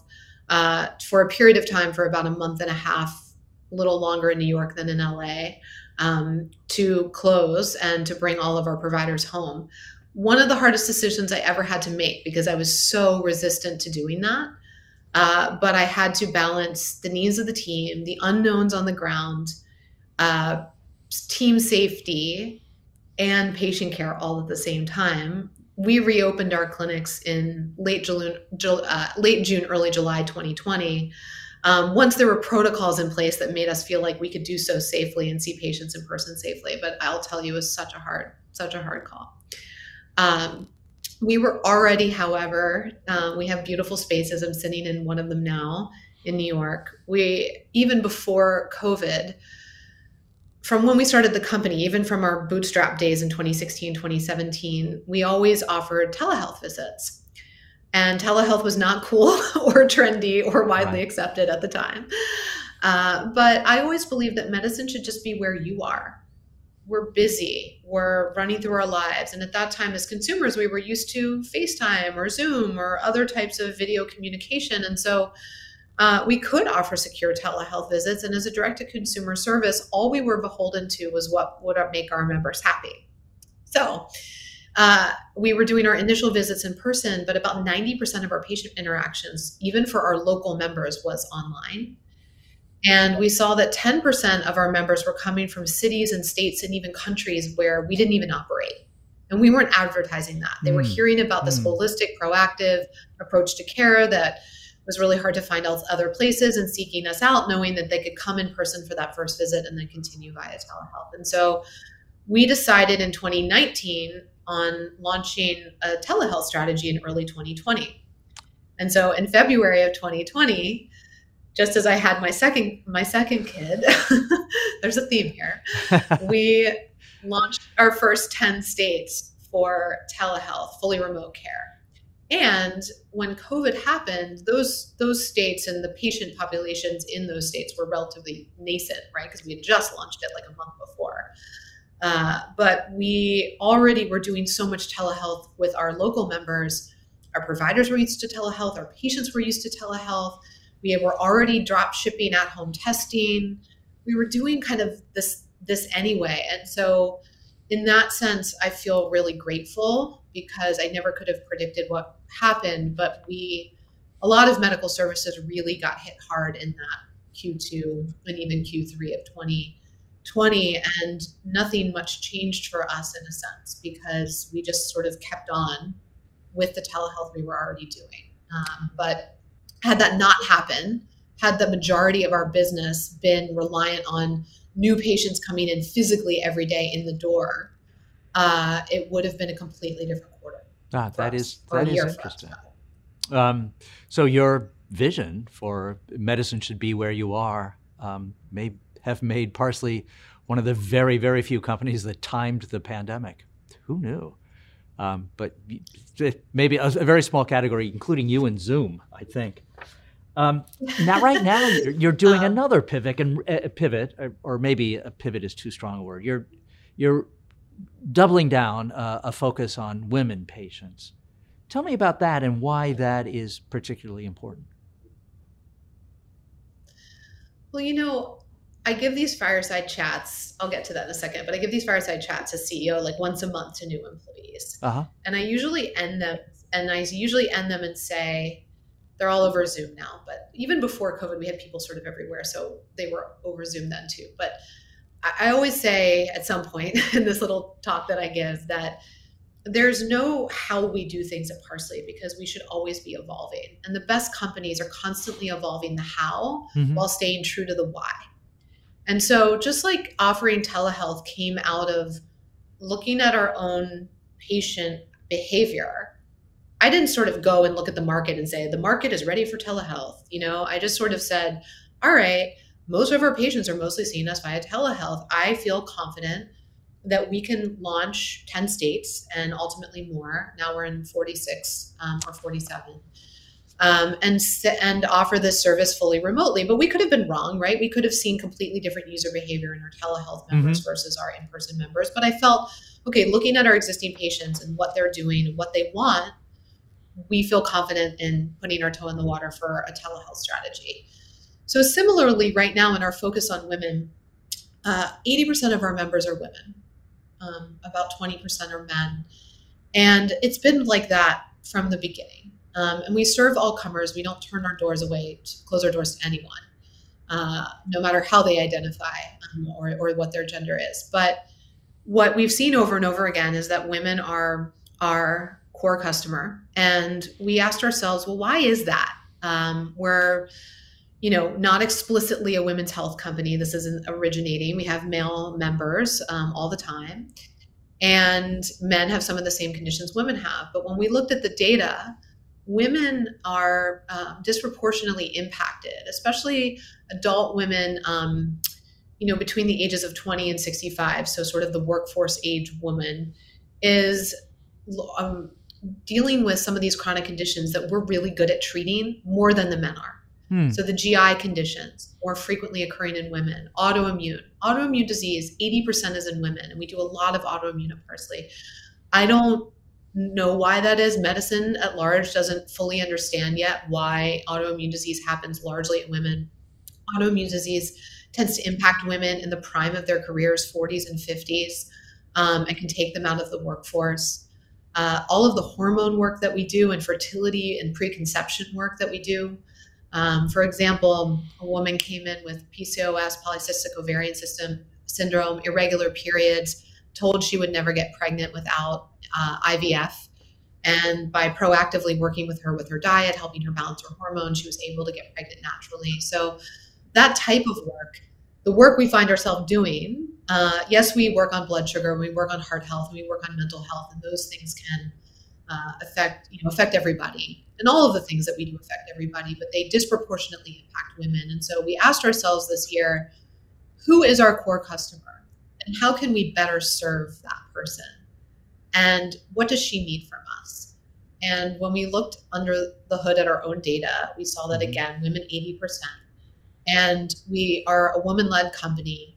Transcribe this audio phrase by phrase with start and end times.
[0.50, 3.34] uh, for a period of time for about a month and a half
[3.72, 5.56] a little longer in New York than in LA
[6.00, 9.68] um, to close and to bring all of our providers home.
[10.14, 13.82] One of the hardest decisions I ever had to make because I was so resistant
[13.82, 14.50] to doing that.
[15.14, 18.92] Uh, but I had to balance the needs of the team, the unknowns on the
[18.92, 19.54] ground,
[20.20, 20.66] uh,
[21.28, 22.64] team safety,
[23.20, 25.52] and patient care all at the same time.
[25.76, 31.12] We reopened our clinics in late June, uh, late June, early July 2020
[31.64, 34.58] um, once there were protocols in place that made us feel like we could do
[34.58, 36.76] so safely and see patients in person safely.
[36.82, 39.38] But I'll tell you, it was such a hard, such a hard call.
[40.18, 40.68] Um,
[41.22, 44.44] we were already, however, uh, we have beautiful spaces.
[44.44, 45.90] I'm sitting in one of them now
[46.26, 46.98] in New York.
[47.08, 49.36] We even before COVID,
[50.62, 55.24] from when we started the company, even from our bootstrap days in 2016, 2017, we
[55.24, 57.24] always offered telehealth visits
[57.94, 59.30] and telehealth was not cool
[59.62, 61.04] or trendy or widely right.
[61.04, 62.08] accepted at the time.
[62.82, 66.23] Uh, but I always believe that medicine should just be where you are.
[66.86, 69.34] We're busy, we're running through our lives.
[69.34, 73.26] And at that time, as consumers, we were used to FaceTime or Zoom or other
[73.26, 74.84] types of video communication.
[74.84, 75.32] And so
[76.00, 78.24] uh, we could offer secure telehealth visits.
[78.24, 81.78] And as a direct to consumer service, all we were beholden to was what would
[81.92, 83.08] make our members happy.
[83.66, 84.08] So,
[84.76, 88.74] uh, we were doing our initial visits in person, but about 90% of our patient
[88.78, 91.98] interactions, even for our local members, was online.
[92.86, 96.74] And we saw that 10% of our members were coming from cities and states and
[96.74, 98.74] even countries where we didn't even operate.
[99.30, 100.58] And we weren't advertising that.
[100.64, 100.76] They mm.
[100.76, 101.66] were hearing about this mm.
[101.66, 102.84] holistic, proactive
[103.20, 104.40] approach to care that
[104.86, 108.18] was really hard to find other places and seeking us out, knowing that they could
[108.18, 111.14] come in person for that first visit and then continue via telehealth.
[111.14, 111.64] And so
[112.28, 118.06] we decided in 2019 on launching a telehealth strategy in early 2020.
[118.78, 120.90] And so in February of 2020,
[121.56, 123.84] just as I had my second my second kid,
[124.82, 125.62] there's a theme here.
[126.24, 126.72] we
[127.24, 131.74] launched our first 10 states for telehealth, fully remote care.
[132.32, 137.88] And when COVID happened, those those states and the patient populations in those states were
[137.88, 139.26] relatively nascent, right?
[139.26, 141.32] Because we had just launched it like a month before.
[142.02, 146.92] Uh, but we already were doing so much telehealth with our local members.
[147.36, 150.40] Our providers were used to telehealth, our patients were used to telehealth.
[150.84, 153.60] We were already drop shipping at home testing.
[154.06, 156.46] We were doing kind of this this anyway.
[156.52, 157.22] And so
[157.70, 162.98] in that sense, I feel really grateful because I never could have predicted what happened,
[162.98, 163.78] but we
[164.22, 169.20] a lot of medical services really got hit hard in that Q2 and even Q3
[169.20, 169.80] of 20
[170.26, 175.20] 20 and nothing much changed for us in a sense because we just sort of
[175.20, 175.94] kept on
[176.54, 179.38] with the telehealth we were already doing um, but
[179.84, 181.02] had that not happened
[181.42, 186.66] had the majority of our business been reliant on new patients coming in physically every
[186.66, 187.72] day in the door
[188.36, 192.50] uh, it would have been a completely different quarter ah, that is that is interesting
[193.32, 193.74] um,
[194.10, 200.06] so your vision for medicine should be where you are um, may have made Parsley
[200.46, 203.46] one of the very, very few companies that timed the pandemic.
[203.84, 204.36] Who knew?
[205.00, 205.58] Um, but
[206.54, 209.64] maybe a, a, very small category, including you and Zoom, I think.
[210.36, 210.66] Um,
[211.02, 214.96] now, right now, you're, you're doing um, another pivot, and uh, pivot, or, or, maybe
[214.96, 216.26] a pivot is too strong a word.
[216.26, 216.48] You're
[216.96, 217.28] you're
[218.12, 221.14] doubling down uh, a focus on women patients.
[221.70, 224.68] Tell me about that and why that is particularly important.
[227.72, 228.44] Well, you know,
[228.86, 230.56] I give these fireside chats.
[230.60, 233.02] I'll get to that in a second, but I give these fireside chats as CEO
[233.02, 235.06] like once a month to new employees, uh-huh.
[235.26, 236.38] and I usually end them,
[236.74, 238.63] and I usually end them and say,
[239.18, 240.22] they're all over Zoom now.
[240.26, 243.90] But even before COVID, we had people sort of everywhere, so they were over Zoom
[243.90, 244.28] then too.
[244.38, 244.54] But
[245.24, 249.02] I, I always say at some point in this little talk that I give that
[249.66, 253.78] there's no how we do things at Parsley because we should always be evolving.
[253.86, 256.96] And the best companies are constantly evolving the how mm-hmm.
[256.96, 258.12] while staying true to the why.
[259.08, 262.16] And so, just like offering telehealth came out of
[262.80, 266.13] looking at our own patient behavior,
[266.84, 269.26] I didn't sort of go and look at the market and say, the market is
[269.26, 270.18] ready for telehealth.
[270.30, 271.62] You know, I just sort of said,
[272.04, 272.56] all right,
[272.90, 275.26] most of our patients are mostly seeing us via telehealth.
[275.32, 276.50] I feel confident
[277.06, 280.54] that we can launch 10 states and ultimately more.
[280.60, 283.00] Now we're in 46 um, or 47
[283.80, 284.42] um, and
[284.82, 286.66] and offer this service fully remotely.
[286.66, 287.80] But we could have been wrong, right?
[287.80, 290.90] We could have seen completely different user behavior in our telehealth members mm-hmm.
[290.90, 292.12] versus our in-person members.
[292.14, 292.70] But I felt
[293.08, 296.32] okay, looking at our existing patients and what they're doing and what they want,
[297.30, 301.06] we feel confident in putting our toe in the water for a telehealth strategy.
[301.66, 304.12] So similarly, right now in our focus on women,
[304.86, 306.76] uh, 80% of our members are women.
[307.40, 309.26] Um, about 20% are men.
[309.94, 312.52] And it's been like that from the beginning.
[312.76, 314.16] Um, and we serve all comers.
[314.16, 316.52] We don't turn our doors away, close our doors to anyone,
[317.30, 319.16] uh, no matter how they identify
[319.54, 321.10] um, or, or what their gender is.
[321.12, 321.46] But
[322.06, 326.64] what we've seen over and over again is that women are our core customer.
[326.78, 329.14] And we asked ourselves, well, why is that?
[329.42, 330.48] Um, we're
[331.20, 333.58] you know, not explicitly a women's health company.
[333.58, 334.78] This isn't originating.
[334.78, 337.34] We have male members um, all the time,
[338.02, 340.68] and men have some of the same conditions women have.
[340.74, 342.14] But when we looked at the data,
[342.66, 346.78] women are um, disproportionately impacted, especially
[347.10, 348.60] adult women, um,
[349.20, 351.30] you know, between the ages of 20 and 65.
[351.30, 353.34] So, sort of the workforce age woman
[353.82, 354.36] is
[355.18, 355.52] um,
[356.06, 359.70] dealing with some of these chronic conditions that we're really good at treating more than
[359.70, 360.24] the men are.
[360.50, 360.70] Hmm.
[360.70, 364.42] So, the GI conditions more frequently occurring in women, autoimmune.
[364.64, 368.50] Autoimmune disease, 80% is in women, and we do a lot of autoimmune at Parsley.
[369.12, 369.72] I don't
[370.14, 371.18] know why that is.
[371.18, 376.50] Medicine at large doesn't fully understand yet why autoimmune disease happens largely in women.
[377.16, 377.98] Autoimmune disease
[378.32, 381.90] tends to impact women in the prime of their careers, 40s and 50s,
[382.36, 384.43] um, and can take them out of the workforce.
[384.96, 389.10] Uh, all of the hormone work that we do and fertility and preconception work that
[389.10, 389.58] we do.
[390.12, 396.86] Um, for example, a woman came in with PCOS, polycystic ovarian system syndrome, irregular periods,
[397.16, 400.14] told she would never get pregnant without uh, IVF.
[400.84, 404.68] And by proactively working with her with her diet, helping her balance her hormones, she
[404.68, 406.20] was able to get pregnant naturally.
[406.20, 406.60] So,
[407.14, 408.20] that type of work,
[408.64, 412.54] the work we find ourselves doing, uh, yes, we work on blood sugar, we work
[412.54, 415.12] on heart health, we work on mental health, and those things can
[415.70, 417.66] uh, affect you know affect everybody.
[417.80, 421.50] And all of the things that we do affect everybody, but they disproportionately impact women.
[421.50, 423.32] And so we asked ourselves this year,
[424.06, 425.44] who is our core customer,
[425.86, 428.06] and how can we better serve that person?
[428.94, 430.96] and what does she need from us?
[431.42, 432.74] And when we looked under
[433.10, 434.90] the hood at our own data, we saw that mm-hmm.
[434.90, 435.80] again, women 80%.
[436.88, 439.33] And we are a woman led company.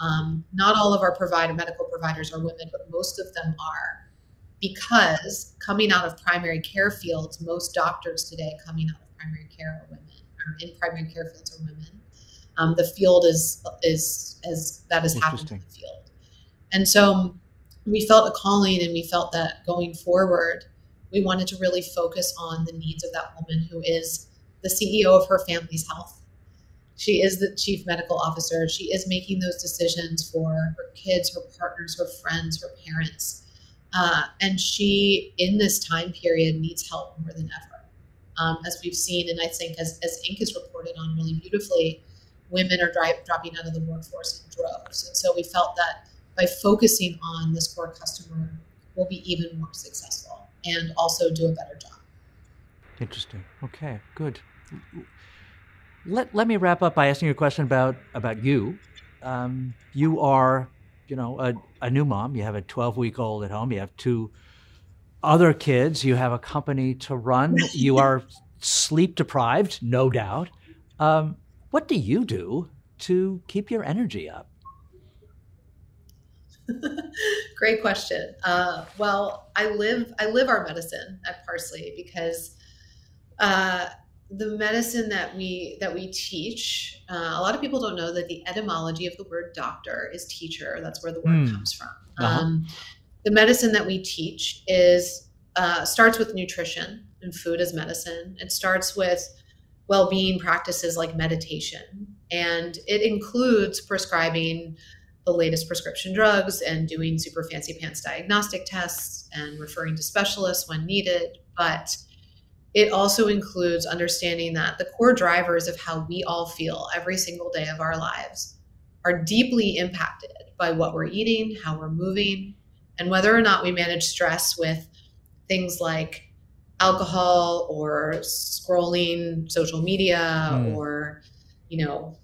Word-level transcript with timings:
Um, 0.00 0.44
not 0.52 0.76
all 0.76 0.94
of 0.94 1.02
our 1.02 1.14
provider 1.14 1.54
medical 1.54 1.84
providers 1.86 2.32
are 2.32 2.38
women, 2.38 2.68
but 2.70 2.90
most 2.90 3.18
of 3.18 3.32
them 3.34 3.54
are. 3.58 4.10
Because 4.60 5.54
coming 5.64 5.92
out 5.92 6.04
of 6.04 6.20
primary 6.20 6.60
care 6.60 6.90
fields, 6.90 7.40
most 7.40 7.74
doctors 7.74 8.28
today 8.28 8.52
coming 8.64 8.88
out 8.90 9.00
of 9.02 9.16
primary 9.16 9.48
care 9.56 9.82
are 9.82 9.86
women, 9.90 10.04
or 10.46 10.56
in 10.60 10.76
primary 10.78 11.12
care 11.12 11.30
fields 11.32 11.56
are 11.56 11.64
women. 11.64 11.86
Um, 12.56 12.74
the 12.76 12.84
field 12.84 13.24
is 13.24 13.64
is 13.82 14.40
as 14.50 14.84
that 14.90 15.02
has 15.02 15.14
happened 15.14 15.48
in 15.50 15.60
the 15.60 15.74
field, 15.74 16.10
and 16.72 16.88
so 16.88 17.36
we 17.86 18.06
felt 18.06 18.28
a 18.28 18.32
calling 18.32 18.82
and 18.82 18.92
we 18.92 19.02
felt 19.04 19.32
that 19.32 19.64
going 19.66 19.94
forward, 19.94 20.64
we 21.12 21.22
wanted 21.24 21.46
to 21.48 21.56
really 21.58 21.82
focus 21.82 22.34
on 22.38 22.64
the 22.64 22.72
needs 22.72 23.04
of 23.04 23.12
that 23.12 23.32
woman 23.40 23.66
who 23.70 23.80
is 23.84 24.28
the 24.62 24.68
CEO 24.68 25.06
of 25.06 25.28
her 25.28 25.38
family's 25.46 25.86
health. 25.88 26.17
She 26.98 27.22
is 27.22 27.38
the 27.38 27.54
chief 27.54 27.86
medical 27.86 28.18
officer. 28.18 28.68
She 28.68 28.86
is 28.92 29.06
making 29.06 29.38
those 29.38 29.62
decisions 29.62 30.28
for 30.28 30.50
her 30.50 30.90
kids, 30.96 31.32
her 31.32 31.40
partners, 31.56 31.96
her 31.96 32.08
friends, 32.20 32.60
her 32.60 32.70
parents. 32.84 33.44
Uh, 33.94 34.24
and 34.40 34.60
she, 34.60 35.32
in 35.38 35.58
this 35.58 35.78
time 35.78 36.12
period, 36.12 36.56
needs 36.56 36.88
help 36.90 37.18
more 37.20 37.32
than 37.32 37.48
ever. 37.56 37.84
Um, 38.36 38.58
as 38.66 38.80
we've 38.82 38.94
seen, 38.94 39.28
and 39.30 39.40
I 39.40 39.46
think 39.46 39.78
as, 39.78 40.00
as 40.02 40.20
Inc. 40.28 40.40
has 40.40 40.54
reported 40.56 40.94
on 40.98 41.16
really 41.16 41.34
beautifully, 41.34 42.02
women 42.50 42.80
are 42.80 42.90
dri- 42.90 43.20
dropping 43.24 43.56
out 43.56 43.66
of 43.66 43.74
the 43.74 43.80
workforce 43.80 44.42
in 44.44 44.50
droves. 44.60 45.06
And 45.06 45.16
so 45.16 45.32
we 45.36 45.44
felt 45.44 45.76
that 45.76 46.08
by 46.36 46.46
focusing 46.46 47.18
on 47.22 47.52
this 47.52 47.72
core 47.72 47.92
customer, 47.92 48.50
we'll 48.96 49.06
be 49.06 49.22
even 49.30 49.56
more 49.58 49.72
successful 49.72 50.48
and 50.64 50.92
also 50.96 51.32
do 51.32 51.46
a 51.46 51.52
better 51.52 51.78
job. 51.80 51.92
Interesting. 53.00 53.44
Okay, 53.62 54.00
good. 54.16 54.40
Let, 56.06 56.34
let 56.34 56.48
me 56.48 56.56
wrap 56.56 56.82
up 56.82 56.94
by 56.94 57.08
asking 57.08 57.26
you 57.26 57.32
a 57.32 57.34
question 57.34 57.64
about, 57.64 57.96
about 58.14 58.42
you. 58.42 58.78
Um, 59.22 59.74
you 59.92 60.20
are, 60.20 60.68
you 61.06 61.16
know, 61.16 61.38
a, 61.40 61.54
a 61.82 61.90
new 61.90 62.04
mom. 62.04 62.36
You 62.36 62.42
have 62.44 62.54
a 62.54 62.62
12 62.62 62.96
week 62.96 63.18
old 63.18 63.44
at 63.44 63.50
home. 63.50 63.72
You 63.72 63.80
have 63.80 63.96
two 63.96 64.30
other 65.22 65.52
kids. 65.52 66.04
You 66.04 66.14
have 66.14 66.32
a 66.32 66.38
company 66.38 66.94
to 66.94 67.16
run. 67.16 67.56
You 67.74 67.98
are 67.98 68.22
sleep 68.60 69.14
deprived, 69.14 69.80
no 69.82 70.10
doubt. 70.10 70.48
Um, 70.98 71.36
what 71.70 71.88
do 71.88 71.94
you 71.94 72.24
do 72.24 72.68
to 73.00 73.42
keep 73.46 73.70
your 73.70 73.84
energy 73.84 74.28
up? 74.28 74.48
Great 77.56 77.80
question. 77.80 78.34
Uh, 78.44 78.84
well, 78.98 79.50
I 79.56 79.70
live 79.70 80.12
I 80.18 80.26
live 80.26 80.48
our 80.48 80.64
medicine 80.66 81.20
at 81.26 81.44
Parsley 81.46 81.92
because 81.96 82.56
uh, 83.38 83.88
the 84.30 84.58
medicine 84.58 85.08
that 85.08 85.34
we 85.36 85.78
that 85.80 85.94
we 85.94 86.08
teach. 86.08 87.02
Uh, 87.08 87.34
a 87.36 87.40
lot 87.40 87.54
of 87.54 87.60
people 87.60 87.80
don't 87.80 87.96
know 87.96 88.12
that 88.12 88.28
the 88.28 88.46
etymology 88.46 89.06
of 89.06 89.16
the 89.16 89.24
word 89.24 89.52
doctor 89.54 90.10
is 90.12 90.26
teacher. 90.26 90.80
That's 90.82 91.02
where 91.02 91.12
the 91.12 91.20
word 91.20 91.46
mm. 91.46 91.50
comes 91.50 91.72
from. 91.72 91.88
Uh-huh. 92.18 92.40
Um, 92.40 92.66
the 93.24 93.30
medicine 93.30 93.72
that 93.72 93.86
we 93.86 94.02
teach 94.02 94.62
is 94.66 95.28
uh, 95.56 95.84
starts 95.84 96.18
with 96.18 96.34
nutrition 96.34 97.06
and 97.22 97.34
food 97.34 97.60
as 97.60 97.72
medicine. 97.72 98.36
It 98.38 98.52
starts 98.52 98.96
with 98.96 99.26
well-being 99.88 100.38
practices 100.38 100.96
like 100.96 101.16
meditation, 101.16 102.14
and 102.30 102.78
it 102.86 103.00
includes 103.00 103.80
prescribing 103.80 104.76
the 105.24 105.32
latest 105.32 105.66
prescription 105.66 106.14
drugs 106.14 106.60
and 106.62 106.88
doing 106.88 107.18
super 107.18 107.44
fancy 107.50 107.74
pants 107.78 108.02
diagnostic 108.02 108.64
tests 108.66 109.28
and 109.32 109.58
referring 109.58 109.96
to 109.96 110.02
specialists 110.02 110.68
when 110.68 110.86
needed. 110.86 111.38
But 111.56 111.96
it 112.74 112.92
also 112.92 113.28
includes 113.28 113.86
understanding 113.86 114.52
that 114.54 114.78
the 114.78 114.84
core 114.96 115.14
drivers 115.14 115.68
of 115.68 115.80
how 115.80 116.06
we 116.08 116.22
all 116.24 116.46
feel 116.46 116.88
every 116.94 117.16
single 117.16 117.50
day 117.50 117.66
of 117.68 117.80
our 117.80 117.96
lives 117.96 118.56
are 119.04 119.22
deeply 119.22 119.76
impacted 119.76 120.30
by 120.58 120.70
what 120.70 120.92
we're 120.92 121.06
eating, 121.06 121.56
how 121.64 121.78
we're 121.78 121.90
moving, 121.90 122.54
and 122.98 123.10
whether 123.10 123.34
or 123.34 123.40
not 123.40 123.62
we 123.64 123.72
manage 123.72 124.04
stress 124.04 124.58
with 124.58 124.86
things 125.48 125.78
like 125.80 126.24
alcohol 126.80 127.66
or 127.70 128.14
scrolling 128.20 129.50
social 129.50 129.82
media 129.82 130.50
mm. 130.52 130.76
or 130.76 131.22
you 131.68 131.84
know 131.84 132.16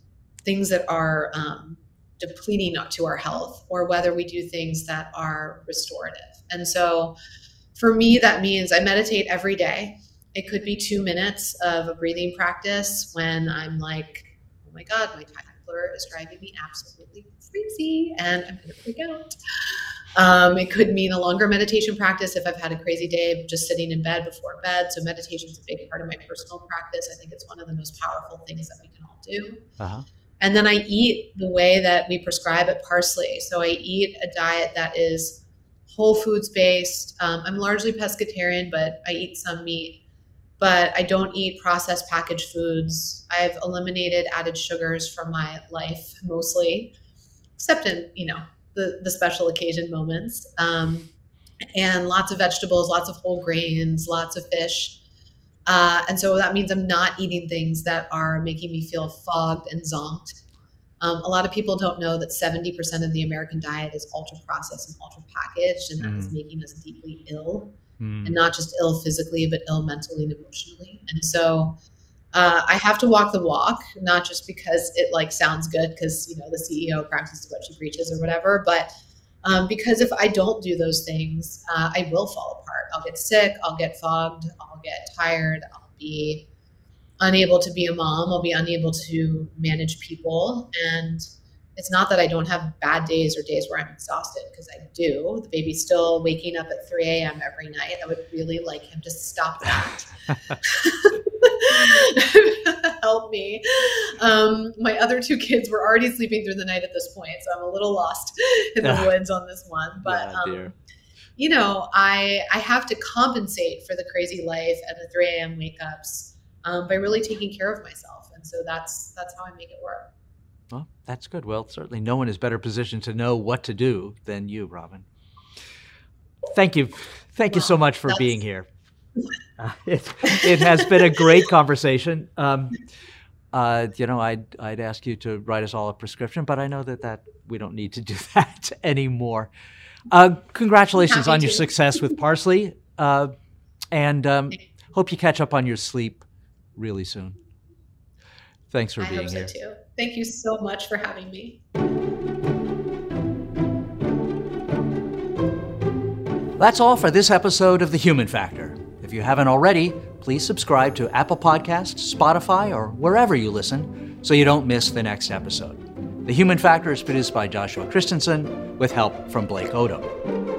things 0.45 0.69
that 0.69 0.85
are 0.89 1.31
um, 1.35 1.77
depleting 2.21 2.75
to 2.91 3.07
our 3.07 3.17
health 3.17 3.65
or 3.69 3.87
whether 3.87 4.15
we 4.15 4.25
do 4.25 4.47
things 4.49 4.87
that 4.87 5.11
are 5.15 5.63
restorative. 5.67 6.21
And 6.51 6.69
so 6.69 7.17
for 7.79 7.95
me, 7.95 8.19
that 8.19 8.43
means 8.43 8.73
I 8.73 8.81
meditate 8.81 9.27
every 9.29 9.57
day. 9.57 9.99
It 10.35 10.49
could 10.49 10.65
be 10.65 10.77
two 10.77 11.03
minutes 11.03 11.55
of 11.63 11.89
a 11.89 11.95
breathing 11.95 12.35
practice 12.37 13.11
when 13.13 13.49
I'm 13.49 13.79
like, 13.79 14.25
oh 14.67 14.71
my 14.73 14.83
God, 14.83 15.11
my 15.15 15.23
Tyler 15.23 15.91
is 15.95 16.07
driving 16.11 16.41
me 16.41 16.53
absolutely 16.63 17.27
crazy 17.51 18.15
and 18.19 18.45
I'm 18.45 18.57
going 18.57 18.69
to 18.69 18.75
freak 18.75 18.97
out. 19.09 19.35
Um, 20.17 20.59
it 20.59 20.71
could 20.71 20.93
mean 20.93 21.13
a 21.13 21.19
longer 21.19 21.49
meditation 21.49 21.97
practice 21.97 22.37
if 22.37 22.47
I've 22.47 22.61
had 22.61 22.73
a 22.73 22.79
crazy 22.79 23.09
day 23.09 23.45
just 23.49 23.67
sitting 23.67 23.91
in 23.91 24.03
bed 24.03 24.25
before 24.25 24.61
bed. 24.63 24.93
So 24.93 25.03
meditation 25.03 25.49
is 25.49 25.59
a 25.59 25.63
big 25.67 25.89
part 25.91 26.03
of 26.03 26.09
my 26.09 26.17
personal 26.29 26.61
practice. 26.61 27.09
I 27.13 27.17
think 27.19 27.33
it's 27.33 27.47
one 27.49 27.61
of 27.61 27.67
the 27.67 27.75
most 27.75 28.01
powerful 28.01 28.39
things 28.47 28.69
that 28.69 28.79
we 28.81 28.89
can 28.89 29.05
all 29.05 29.19
do. 29.25 29.57
Uh-huh. 29.81 30.03
And 30.41 30.55
then 30.55 30.67
I 30.67 30.85
eat 30.87 31.37
the 31.37 31.49
way 31.49 31.81
that 31.81 32.09
we 32.09 32.19
prescribe 32.19 32.69
at 32.69 32.83
Parsley. 32.85 33.41
So 33.41 33.63
I 33.63 33.69
eat 33.69 34.17
a 34.23 34.29
diet 34.37 34.73
that 34.75 34.97
is 34.97 35.45
whole 35.87 36.15
foods 36.15 36.49
based. 36.49 37.17
Um, 37.21 37.43
I'm 37.45 37.57
largely 37.57 37.93
pescatarian, 37.93 38.71
but 38.71 39.01
I 39.09 39.13
eat 39.13 39.37
some 39.37 39.65
meat. 39.65 40.04
But 40.61 40.93
I 40.97 41.03
don't 41.03 41.35
eat 41.35 41.61
processed 41.61 42.09
packaged 42.09 42.51
foods. 42.51 43.27
I've 43.31 43.57
eliminated 43.65 44.27
added 44.33 44.57
sugars 44.57 45.13
from 45.13 45.31
my 45.31 45.61
life 45.71 46.15
mostly, 46.23 46.95
except 47.55 47.87
in 47.87 48.11
you 48.15 48.27
know 48.27 48.39
the 48.75 49.01
the 49.03 49.11
special 49.11 49.49
occasion 49.49 49.91
moments. 49.91 50.47
Um, 50.59 51.09
and 51.77 52.09
lots 52.09 52.33
of 52.33 52.39
vegetables, 52.39 52.89
lots 52.89 53.09
of 53.09 53.17
whole 53.17 53.43
grains, 53.43 54.07
lots 54.09 54.37
of 54.37 54.45
fish. 54.53 55.01
Uh, 55.67 56.03
and 56.09 56.19
so 56.19 56.37
that 56.37 56.53
means 56.53 56.71
I'm 56.71 56.87
not 56.87 57.19
eating 57.19 57.49
things 57.49 57.85
that 57.85 58.09
are 58.13 58.43
making 58.43 58.71
me 58.71 58.87
feel 58.87 59.09
fogged 59.09 59.73
and 59.73 59.81
zonked. 59.83 60.43
Um, 61.01 61.23
a 61.23 61.29
lot 61.29 61.45
of 61.45 61.53
people 61.53 61.77
don't 61.77 61.99
know 61.99 62.19
that 62.19 62.31
70% 62.31 63.05
of 63.05 63.13
the 63.13 63.23
American 63.23 63.61
diet 63.61 63.95
is 63.95 64.11
ultra 64.15 64.39
processed 64.47 64.89
and 64.89 64.97
ultra 65.03 65.23
packaged, 65.35 65.91
and 65.91 66.03
that 66.03 66.13
mm. 66.13 66.19
is 66.19 66.33
making 66.33 66.63
us 66.63 66.73
deeply 66.75 67.25
ill. 67.31 67.73
Mm. 68.01 68.27
And 68.27 68.35
not 68.35 68.55
just 68.55 68.75
ill 68.81 69.01
physically, 69.03 69.47
but 69.47 69.61
ill 69.69 69.83
mentally 69.83 70.25
and 70.25 70.33
emotionally. 70.33 71.01
And 71.09 71.25
so 71.25 71.77
uh, 72.33 72.63
I 72.67 72.77
have 72.77 72.99
to 72.99 73.09
walk 73.09 73.33
the 73.33 73.43
walk, 73.43 73.81
not 74.01 74.27
just 74.27 74.47
because 74.47 74.93
it 74.97 75.13
like 75.13 75.31
sounds 75.31 75.69
good, 75.69 75.91
because 75.91 76.29
you 76.29 76.37
know 76.37 76.51
the 76.51 76.59
CEO 76.59 77.09
practices 77.09 77.51
what 77.51 77.65
she 77.65 77.79
preaches 77.79 78.13
or 78.13 78.21
whatever, 78.21 78.63
but 78.67 78.93
um, 79.45 79.69
because 79.69 80.01
if 80.01 80.13
I 80.13 80.29
don't 80.29 80.63
do 80.63 80.77
those 80.77 81.05
things, 81.05 81.63
uh, 81.75 81.91
I 81.95 82.09
will 82.11 82.27
fall 82.27 82.63
apart. 82.63 82.87
I'll 82.95 83.03
get 83.03 83.19
sick. 83.19 83.57
I'll 83.63 83.77
get 83.77 83.99
fogged. 84.01 84.47
I'll 84.61 84.81
get 84.83 85.11
tired. 85.17 85.63
I'll 85.73 85.91
be 85.99 86.49
unable 87.21 87.59
to 87.59 87.73
be 87.73 87.87
a 87.87 87.95
mom. 87.95 88.31
I'll 88.31 88.43
be 88.43 88.53
unable 88.53 88.91
to 88.91 89.49
manage 89.59 90.01
people. 90.01 90.71
And 90.93 91.21
it's 91.77 91.91
not 91.91 92.09
that 92.11 92.21
I 92.21 92.27
don't 92.27 92.47
have 92.47 92.79
bad 92.81 93.07
days 93.07 93.37
or 93.37 93.43
days 93.43 93.67
where 93.69 93.81
I'm 93.81 93.93
exhausted 93.93 94.43
because 94.51 94.69
I 94.73 94.87
do. 94.95 95.41
The 95.43 95.49
baby's 95.49 95.83
still 95.83 96.23
waking 96.23 96.57
up 96.57 96.67
at 96.67 96.89
3 96.89 97.05
a.m. 97.05 97.41
every 97.45 97.71
night. 97.71 97.97
I 98.03 98.07
would 98.07 98.27
really 98.33 98.61
like 98.61 98.83
him 98.83 99.01
to 99.03 99.11
stop 99.11 99.61
that. 99.63 100.05
Help 103.03 103.31
me. 103.31 103.63
Um, 104.21 104.73
my 104.79 104.97
other 104.99 105.21
two 105.21 105.37
kids 105.37 105.69
were 105.69 105.85
already 105.85 106.11
sleeping 106.11 106.45
through 106.45 106.55
the 106.55 106.65
night 106.65 106.85
at 106.85 106.93
this 106.93 107.13
point, 107.15 107.37
so 107.43 107.59
I'm 107.59 107.65
a 107.65 107.71
little 107.71 107.93
lost 107.93 108.41
in 108.77 108.85
the 108.85 109.05
woods 109.07 109.31
on 109.31 109.47
this 109.47 109.65
one. 109.69 110.01
But 110.05 110.33
yeah, 110.33 110.43
um, 110.43 110.73
you 111.37 111.49
know, 111.49 111.89
I 111.93 112.43
I 112.53 112.59
have 112.59 112.87
to 112.87 112.95
compensate 112.97 113.87
for 113.87 113.97
the 113.97 114.05
crazy 114.13 114.45
life 114.45 114.79
and 114.89 114.97
the 114.97 115.09
3 115.13 115.27
a.m. 115.27 115.59
wake 115.59 115.79
ups 115.83 116.37
um, 116.65 116.89
by 116.89 116.95
really 116.95 117.21
taking 117.21 117.53
care 117.53 117.73
of 117.73 117.83
myself, 117.83 118.31
and 118.35 118.47
so 118.47 118.59
that's 118.65 119.13
that's 119.17 119.35
how 119.37 119.45
I 119.45 119.55
make 119.57 119.71
it 119.71 119.79
work. 119.83 120.13
Well, 120.71 120.89
that's 121.07 121.27
good. 121.27 121.45
Well, 121.45 121.69
certainly 121.69 122.01
no 122.01 122.17
one 122.17 122.29
is 122.29 122.39
better 122.39 122.59
positioned 122.59 123.03
to 123.05 123.15
know 123.15 123.37
what 123.37 123.65
to 123.65 123.75
do 123.75 124.15
than 124.25 124.49
you, 124.49 124.67
Robin. 124.67 125.05
Thank 126.55 126.77
you. 126.77 126.89
Thank 127.33 127.55
you 127.55 127.61
so 127.61 127.77
much 127.77 127.99
for 127.99 128.11
being 128.19 128.41
here. 128.41 128.67
Uh, 129.59 129.71
it, 129.87 130.13
it 130.45 130.59
has 130.61 130.85
been 130.85 131.03
a 131.03 131.11
great 131.11 131.49
conversation. 131.49 132.29
Um, 132.37 132.71
uh, 133.53 133.89
you 133.97 134.07
know, 134.07 134.21
I'd, 134.21 134.45
I'd 134.59 134.81
ask 134.81 135.07
you 135.07 135.17
to 135.17 135.39
write 135.39 135.63
us 135.63 135.75
all 135.75 135.89
a 135.89 135.95
prescription, 135.95 136.45
but 136.45 136.59
I 136.59 136.67
know 136.67 136.83
that, 136.83 137.03
that 137.03 137.23
we 137.47 137.59
don't 137.59 137.75
need 137.75 137.93
to 137.95 138.01
do 138.01 138.15
that 138.35 138.73
anymore. 138.83 139.51
Uh, 140.11 140.37
congratulations 140.53 141.29
on 141.29 141.41
your 141.41 141.51
success 141.51 142.01
with 142.03 142.17
Parsley, 142.19 142.75
uh, 142.99 143.29
and 143.91 144.27
um, 144.27 144.51
hope 144.93 145.11
you 145.13 145.17
catch 145.17 145.41
up 145.41 145.55
on 145.55 145.67
your 145.67 145.77
sleep 145.77 146.25
really 146.77 147.05
soon. 147.05 147.37
Thanks 148.75 148.93
for 148.93 149.03
I 149.03 149.09
being 149.09 149.29
here. 149.29 149.47
So 149.47 149.55
too. 149.55 149.75
Thank 149.97 150.17
you 150.17 150.25
so 150.25 150.59
much 150.59 150.89
for 150.89 150.97
having 150.97 151.31
me. 151.31 151.63
That's 156.59 156.81
all 156.81 156.97
for 156.97 157.13
this 157.13 157.31
episode 157.31 157.83
of 157.83 157.93
The 157.93 157.97
Human 157.97 158.27
Factor. 158.27 158.77
If 159.01 159.13
you 159.13 159.23
haven't 159.23 159.47
already, 159.47 159.93
please 160.19 160.45
subscribe 160.45 160.97
to 160.97 161.09
Apple 161.11 161.37
Podcasts, 161.37 162.13
Spotify, 162.13 162.75
or 162.75 162.89
wherever 162.89 163.37
you 163.37 163.53
listen 163.53 164.19
so 164.23 164.35
you 164.35 164.45
don't 164.45 164.67
miss 164.67 164.91
the 164.91 165.05
next 165.05 165.31
episode. 165.31 166.27
The 166.27 166.33
Human 166.33 166.59
Factor 166.59 166.91
is 166.91 167.01
produced 167.01 167.33
by 167.33 167.47
Joshua 167.47 167.87
Christensen 167.87 168.77
with 168.77 168.91
help 168.91 169.31
from 169.31 169.47
Blake 169.47 169.73
Odo. 169.73 170.54